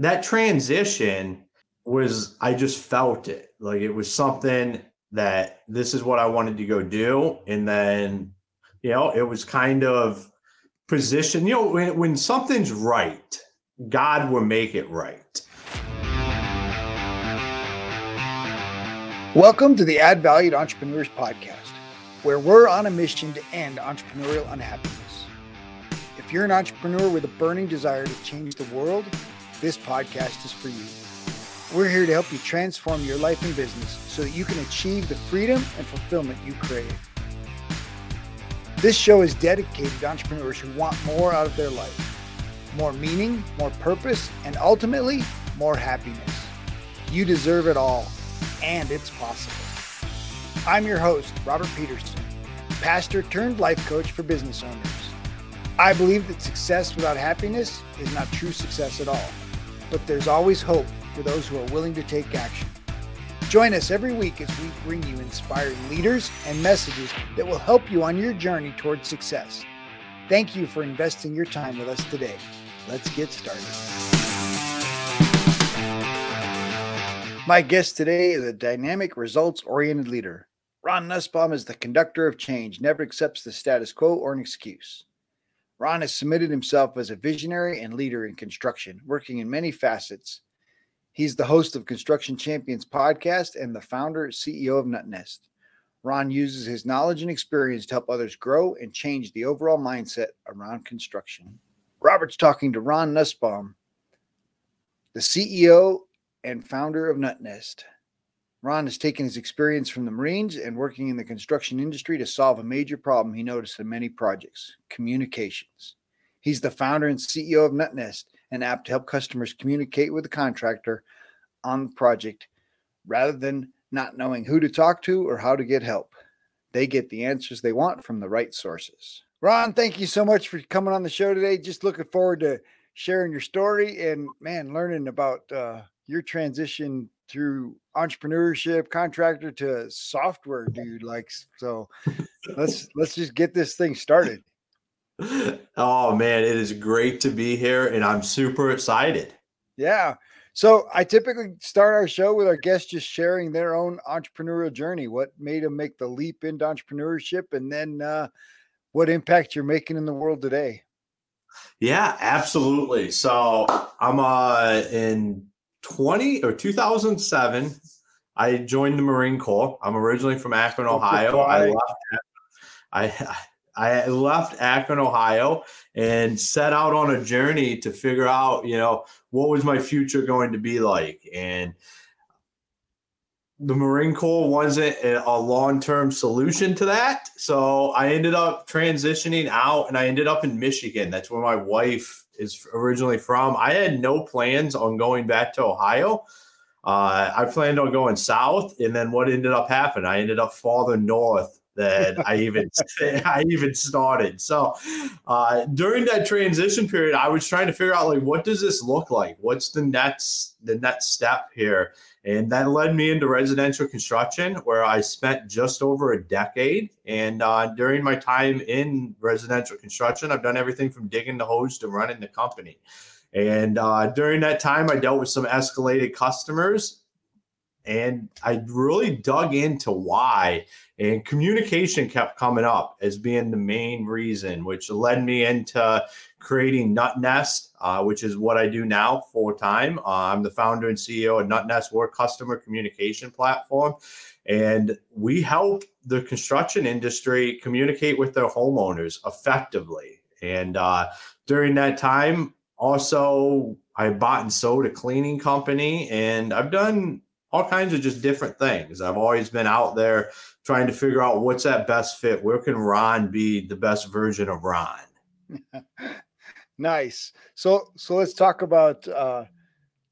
that 0.00 0.22
transition 0.22 1.44
was 1.84 2.36
I 2.40 2.54
just 2.54 2.78
felt 2.78 3.26
it. 3.26 3.48
Like 3.58 3.80
it 3.80 3.90
was 3.90 4.12
something 4.12 4.80
that 5.10 5.62
this 5.66 5.92
is 5.92 6.04
what 6.04 6.20
I 6.20 6.26
wanted 6.26 6.56
to 6.58 6.66
go 6.66 6.82
do. 6.82 7.38
And 7.48 7.66
then, 7.66 8.32
you 8.82 8.90
know, 8.90 9.10
it 9.10 9.22
was 9.22 9.44
kind 9.44 9.82
of 9.82 10.30
position, 10.86 11.48
you 11.48 11.54
know, 11.54 11.68
when, 11.70 11.98
when 11.98 12.16
something's 12.16 12.70
right, 12.70 13.40
God 13.88 14.30
will 14.30 14.44
make 14.44 14.76
it 14.76 14.88
right. 14.88 15.24
Welcome 19.34 19.74
to 19.76 19.84
the 19.84 19.98
Add 19.98 20.22
Valued 20.22 20.54
Entrepreneurs 20.54 21.08
Podcast, 21.08 21.72
where 22.22 22.38
we're 22.38 22.68
on 22.68 22.86
a 22.86 22.90
mission 22.90 23.32
to 23.32 23.42
end 23.52 23.78
entrepreneurial 23.78 24.50
unhappiness. 24.52 25.24
If 26.18 26.32
you're 26.32 26.44
an 26.44 26.52
entrepreneur 26.52 27.08
with 27.08 27.24
a 27.24 27.28
burning 27.38 27.66
desire 27.66 28.06
to 28.06 28.22
change 28.22 28.54
the 28.54 28.64
world, 28.74 29.04
this 29.60 29.76
podcast 29.76 30.44
is 30.44 30.52
for 30.52 30.68
you. 30.68 30.84
We're 31.76 31.90
here 31.90 32.06
to 32.06 32.12
help 32.12 32.32
you 32.32 32.38
transform 32.38 33.02
your 33.04 33.18
life 33.18 33.42
and 33.42 33.54
business 33.54 33.90
so 33.90 34.22
that 34.22 34.30
you 34.30 34.44
can 34.44 34.58
achieve 34.60 35.08
the 35.08 35.14
freedom 35.14 35.62
and 35.76 35.86
fulfillment 35.86 36.38
you 36.44 36.54
crave. 36.54 36.92
This 38.78 38.96
show 38.96 39.22
is 39.22 39.34
dedicated 39.34 39.92
to 40.00 40.06
entrepreneurs 40.06 40.58
who 40.58 40.72
want 40.78 40.96
more 41.04 41.32
out 41.32 41.46
of 41.46 41.56
their 41.56 41.70
life 41.70 42.08
more 42.76 42.92
meaning, 42.92 43.42
more 43.58 43.70
purpose, 43.80 44.30
and 44.44 44.56
ultimately, 44.58 45.22
more 45.56 45.76
happiness. 45.76 46.46
You 47.10 47.24
deserve 47.24 47.66
it 47.66 47.76
all, 47.76 48.06
and 48.62 48.90
it's 48.90 49.10
possible. 49.10 49.54
I'm 50.66 50.86
your 50.86 50.98
host, 50.98 51.32
Robert 51.44 51.68
Peterson, 51.76 52.20
pastor 52.80 53.22
turned 53.22 53.58
life 53.58 53.84
coach 53.88 54.12
for 54.12 54.22
business 54.22 54.62
owners. 54.62 55.10
I 55.78 55.92
believe 55.92 56.28
that 56.28 56.42
success 56.42 56.94
without 56.94 57.16
happiness 57.16 57.82
is 58.00 58.12
not 58.14 58.30
true 58.32 58.52
success 58.52 59.00
at 59.00 59.08
all, 59.08 59.28
but 59.90 60.06
there's 60.06 60.28
always 60.28 60.62
hope 60.62 60.86
for 61.14 61.22
those 61.22 61.46
who 61.46 61.58
are 61.58 61.66
willing 61.66 61.94
to 61.94 62.02
take 62.02 62.34
action. 62.34 62.68
Join 63.48 63.72
us 63.72 63.90
every 63.90 64.12
week 64.12 64.40
as 64.40 64.60
we 64.60 64.70
bring 64.84 65.02
you 65.04 65.18
inspiring 65.20 65.76
leaders 65.88 66.30
and 66.46 66.62
messages 66.62 67.10
that 67.36 67.46
will 67.46 67.58
help 67.58 67.90
you 67.90 68.02
on 68.02 68.18
your 68.18 68.34
journey 68.34 68.74
towards 68.76 69.08
success. 69.08 69.64
Thank 70.28 70.54
you 70.54 70.66
for 70.66 70.82
investing 70.82 71.34
your 71.34 71.46
time 71.46 71.78
with 71.78 71.88
us 71.88 72.04
today. 72.10 72.36
Let's 72.88 73.08
get 73.10 73.30
started. 73.30 73.64
My 77.46 77.62
guest 77.62 77.96
today 77.96 78.32
is 78.32 78.44
a 78.44 78.52
dynamic, 78.52 79.16
results 79.16 79.62
oriented 79.62 80.08
leader. 80.08 80.48
Ron 80.82 81.08
Nussbaum 81.08 81.54
is 81.54 81.64
the 81.64 81.72
conductor 81.72 82.26
of 82.26 82.36
change, 82.36 82.82
never 82.82 83.02
accepts 83.02 83.42
the 83.42 83.52
status 83.52 83.92
quo 83.94 84.14
or 84.14 84.34
an 84.34 84.40
excuse. 84.40 85.04
Ron 85.78 86.00
has 86.00 86.14
submitted 86.14 86.50
himself 86.50 86.96
as 86.96 87.10
a 87.10 87.16
visionary 87.16 87.80
and 87.80 87.94
leader 87.94 88.26
in 88.26 88.34
construction, 88.34 89.00
working 89.06 89.38
in 89.38 89.48
many 89.48 89.70
facets 89.70 90.40
He's 91.18 91.34
the 91.34 91.44
host 91.44 91.74
of 91.74 91.84
Construction 91.84 92.36
Champions 92.36 92.84
podcast 92.84 93.60
and 93.60 93.74
the 93.74 93.80
founder 93.80 94.28
CEO 94.28 94.78
of 94.78 94.86
NuttNest. 94.86 95.40
Ron 96.04 96.30
uses 96.30 96.64
his 96.64 96.86
knowledge 96.86 97.22
and 97.22 97.30
experience 97.30 97.86
to 97.86 97.94
help 97.96 98.08
others 98.08 98.36
grow 98.36 98.76
and 98.76 98.94
change 98.94 99.32
the 99.32 99.44
overall 99.44 99.78
mindset 99.78 100.28
around 100.46 100.84
construction. 100.84 101.58
Robert's 102.00 102.36
talking 102.36 102.72
to 102.72 102.80
Ron 102.80 103.12
Nussbaum, 103.12 103.74
the 105.14 105.18
CEO 105.18 106.02
and 106.44 106.64
founder 106.64 107.10
of 107.10 107.16
NuttNest. 107.16 107.82
Ron 108.62 108.86
has 108.86 108.98
taken 108.98 109.24
his 109.24 109.36
experience 109.36 109.88
from 109.88 110.04
the 110.04 110.10
Marines 110.10 110.56
and 110.56 110.76
working 110.76 111.08
in 111.08 111.16
the 111.16 111.24
construction 111.24 111.78
industry 111.78 112.18
to 112.18 112.26
solve 112.26 112.58
a 112.58 112.64
major 112.64 112.96
problem 112.96 113.34
he 113.34 113.42
noticed 113.42 113.78
in 113.78 113.88
many 113.88 114.08
projects 114.08 114.76
communications. 114.88 115.94
He's 116.40 116.60
the 116.60 116.70
founder 116.70 117.08
and 117.08 117.18
CEO 117.18 117.64
of 117.64 117.72
NuttNest 117.72 118.24
an 118.50 118.62
app 118.62 118.84
to 118.84 118.92
help 118.92 119.06
customers 119.06 119.52
communicate 119.52 120.12
with 120.12 120.24
the 120.24 120.28
contractor 120.28 121.02
on 121.64 121.84
the 121.84 121.92
project 121.92 122.48
rather 123.06 123.32
than 123.32 123.72
not 123.92 124.16
knowing 124.16 124.44
who 124.44 124.60
to 124.60 124.68
talk 124.68 125.02
to 125.02 125.28
or 125.28 125.36
how 125.36 125.54
to 125.54 125.64
get 125.64 125.82
help. 125.82 126.14
They 126.72 126.86
get 126.86 127.08
the 127.10 127.24
answers 127.24 127.60
they 127.60 127.72
want 127.72 128.04
from 128.04 128.20
the 128.20 128.28
right 128.28 128.52
sources. 128.52 129.22
Ron, 129.40 129.72
thank 129.72 130.00
you 130.00 130.06
so 130.06 130.24
much 130.24 130.48
for 130.48 130.58
coming 130.60 130.92
on 130.92 131.02
the 131.02 131.10
show 131.10 131.32
today. 131.32 131.58
Just 131.58 131.84
looking 131.84 132.04
forward 132.06 132.40
to 132.40 132.60
sharing 132.94 133.30
your 133.30 133.40
story 133.40 134.08
and 134.08 134.28
man, 134.40 134.74
learning 134.74 135.08
about 135.08 135.50
uh, 135.52 135.82
your 136.06 136.22
transition 136.22 137.08
through 137.28 137.76
entrepreneurship, 137.98 138.90
contractor 138.90 139.50
to 139.52 139.86
a 139.86 139.90
software 139.90 140.66
dude. 140.66 141.02
Like, 141.02 141.30
so 141.58 141.88
let's 142.56 142.88
let's 142.96 143.14
just 143.14 143.34
get 143.34 143.54
this 143.54 143.74
thing 143.74 143.94
started 143.94 144.42
oh 145.76 146.14
man, 146.14 146.44
it 146.44 146.56
is 146.56 146.72
great 146.72 147.20
to 147.20 147.30
be 147.30 147.56
here 147.56 147.88
and 147.88 148.04
I'm 148.04 148.22
super 148.22 148.70
excited. 148.70 149.34
Yeah. 149.76 150.14
So 150.52 150.88
I 150.92 151.04
typically 151.04 151.54
start 151.60 151.94
our 151.94 152.08
show 152.08 152.34
with 152.34 152.48
our 152.48 152.56
guests 152.56 152.90
just 152.90 153.06
sharing 153.06 153.52
their 153.52 153.74
own 153.74 154.00
entrepreneurial 154.08 154.72
journey. 154.72 155.06
What 155.06 155.32
made 155.38 155.62
them 155.62 155.76
make 155.76 155.98
the 155.98 156.08
leap 156.08 156.44
into 156.44 156.64
entrepreneurship 156.64 157.52
and 157.52 157.70
then 157.70 158.00
uh, 158.02 158.28
what 158.92 159.08
impact 159.08 159.54
you're 159.54 159.64
making 159.64 159.96
in 159.96 160.04
the 160.04 160.12
world 160.12 160.42
today? 160.42 160.82
Yeah, 161.80 162.16
absolutely. 162.20 163.10
So 163.10 163.66
I'm 164.00 164.20
uh 164.20 164.82
in 164.90 165.47
20 165.82 166.42
or 166.42 166.52
2007 166.52 167.74
I 168.38 168.58
joined 168.58 168.96
the 168.96 169.02
Marine 169.02 169.38
Corps. 169.38 169.78
I'm 169.82 169.96
originally 169.96 170.38
from 170.38 170.52
Akron, 170.52 170.86
Ohio. 170.86 171.40
I 171.40 171.66
left 171.66 171.82
I 172.92 173.36
I 173.76 174.06
left 174.06 174.60
Akron, 174.60 174.98
Ohio, 174.98 175.62
and 175.94 176.38
set 176.38 176.72
out 176.72 176.94
on 176.94 177.14
a 177.14 177.22
journey 177.22 177.76
to 177.78 177.92
figure 177.92 178.26
out, 178.26 178.66
you 178.66 178.76
know, 178.76 179.04
what 179.30 179.48
was 179.48 179.64
my 179.64 179.78
future 179.78 180.22
going 180.22 180.52
to 180.52 180.58
be 180.58 180.80
like. 180.80 181.28
And 181.32 181.74
the 183.60 183.74
Marine 183.74 184.14
Corps 184.14 184.48
wasn't 184.48 184.96
a 185.02 185.38
long 185.38 185.80
term 185.80 186.12
solution 186.12 186.74
to 186.76 186.84
that. 186.86 187.28
So 187.36 187.90
I 187.90 188.12
ended 188.12 188.34
up 188.34 188.68
transitioning 188.68 189.48
out 189.48 189.88
and 189.88 189.98
I 189.98 190.06
ended 190.06 190.28
up 190.28 190.44
in 190.44 190.58
Michigan. 190.58 191.10
That's 191.10 191.30
where 191.30 191.42
my 191.42 191.56
wife 191.56 192.24
is 192.38 192.66
originally 192.72 193.18
from. 193.18 193.56
I 193.58 193.72
had 193.72 194.00
no 194.00 194.22
plans 194.22 194.76
on 194.76 194.96
going 194.96 195.26
back 195.26 195.52
to 195.54 195.64
Ohio. 195.64 196.24
Uh, 196.84 197.32
I 197.36 197.46
planned 197.46 197.80
on 197.80 197.90
going 197.90 198.14
south. 198.14 198.78
And 198.78 198.94
then 198.94 199.10
what 199.10 199.28
ended 199.28 199.52
up 199.52 199.68
happening? 199.68 200.06
I 200.06 200.20
ended 200.20 200.38
up 200.38 200.52
farther 200.52 200.96
north 200.96 201.57
that 201.78 202.28
I 202.28 202.36
even 202.38 202.68
I 203.24 203.44
even 203.48 203.72
started. 203.72 204.40
So 204.40 204.74
uh, 205.26 205.64
during 205.66 206.04
that 206.06 206.26
transition 206.26 206.88
period, 206.88 207.14
I 207.14 207.28
was 207.28 207.46
trying 207.46 207.68
to 207.68 207.72
figure 207.72 207.94
out 207.94 208.08
like 208.08 208.20
what 208.20 208.44
does 208.44 208.60
this 208.60 208.82
look 208.82 209.10
like? 209.10 209.36
What's 209.40 209.70
the 209.70 209.82
next 209.82 210.56
the 210.62 210.76
next 210.78 211.12
step 211.12 211.50
here? 211.54 211.94
And 212.24 212.50
that 212.50 212.68
led 212.68 212.94
me 212.96 213.10
into 213.10 213.28
residential 213.28 213.86
construction, 213.86 214.56
where 214.64 214.84
I 214.84 215.00
spent 215.00 215.48
just 215.48 215.80
over 215.80 216.12
a 216.12 216.22
decade. 216.22 216.90
And 217.06 217.42
uh, 217.42 217.68
during 217.76 218.02
my 218.02 218.16
time 218.16 218.60
in 218.60 219.14
residential 219.20 219.76
construction, 219.76 220.32
I've 220.32 220.42
done 220.42 220.56
everything 220.56 220.90
from 220.90 221.06
digging 221.06 221.38
the 221.38 221.46
hose 221.46 221.78
to 221.78 221.88
running 221.88 222.20
the 222.20 222.26
company. 222.26 222.80
And 223.32 223.78
uh, 223.78 224.08
during 224.08 224.40
that 224.40 224.58
time, 224.58 224.90
I 224.90 224.96
dealt 224.96 225.20
with 225.20 225.28
some 225.28 225.46
escalated 225.46 226.12
customers 226.12 227.02
and 227.88 228.28
I 228.42 228.62
really 228.66 229.16
dug 229.16 229.54
into 229.54 229.90
why. 229.90 230.66
And 230.98 231.24
communication 231.24 232.08
kept 232.08 232.36
coming 232.36 232.64
up 232.64 232.96
as 233.00 233.18
being 233.18 233.50
the 233.50 233.56
main 233.56 234.04
reason, 234.04 234.64
which 234.64 234.90
led 234.90 235.24
me 235.24 235.44
into 235.44 236.04
creating 236.40 236.94
NuttNest, 236.94 237.68
uh, 237.80 238.02
which 238.02 238.24
is 238.24 238.36
what 238.36 238.56
I 238.56 238.66
do 238.66 238.84
now 238.84 239.22
full 239.32 239.52
time. 239.52 240.00
Uh, 240.00 240.32
I'm 240.32 240.42
the 240.42 240.50
founder 240.50 240.88
and 240.88 240.98
CEO 240.98 241.40
of 241.40 241.46
NuttNest, 241.46 241.92
Work 241.92 242.14
Customer 242.14 242.56
Communication 242.56 243.30
Platform. 243.30 243.94
And 244.46 244.98
we 245.14 245.40
help 245.40 245.84
the 246.04 246.22
construction 246.22 246.86
industry 246.86 247.60
communicate 247.62 248.18
with 248.18 248.34
their 248.34 248.48
homeowners 248.48 249.18
effectively. 249.24 250.22
And 250.42 250.76
uh, 250.76 251.10
during 251.46 251.74
that 251.76 251.98
time, 251.98 252.54
also, 252.76 253.76
I 253.96 254.10
bought 254.10 254.42
and 254.42 254.52
sold 254.52 254.86
a 254.86 254.90
cleaning 254.90 255.40
company, 255.40 256.08
and 256.10 256.52
I've 256.52 256.70
done 256.70 257.22
all 257.52 257.68
kinds 257.68 257.94
of 257.94 258.00
just 258.00 258.22
different 258.22 258.58
things. 258.58 259.00
I've 259.00 259.16
always 259.16 259.48
been 259.48 259.66
out 259.66 259.96
there 259.96 260.30
trying 260.64 260.86
to 260.86 260.92
figure 260.92 261.22
out 261.22 261.40
what's 261.40 261.64
that 261.64 261.86
best 261.86 262.20
fit. 262.20 262.42
Where 262.42 262.58
can 262.58 262.76
Ron 262.76 263.30
be 263.30 263.66
the 263.66 263.76
best 263.76 264.12
version 264.12 264.48
of 264.48 264.64
Ron? 264.64 264.98
nice. 266.78 267.32
So 267.54 267.92
so 267.96 268.16
let's 268.16 268.34
talk 268.34 268.62
about 268.62 269.06
uh, 269.08 269.44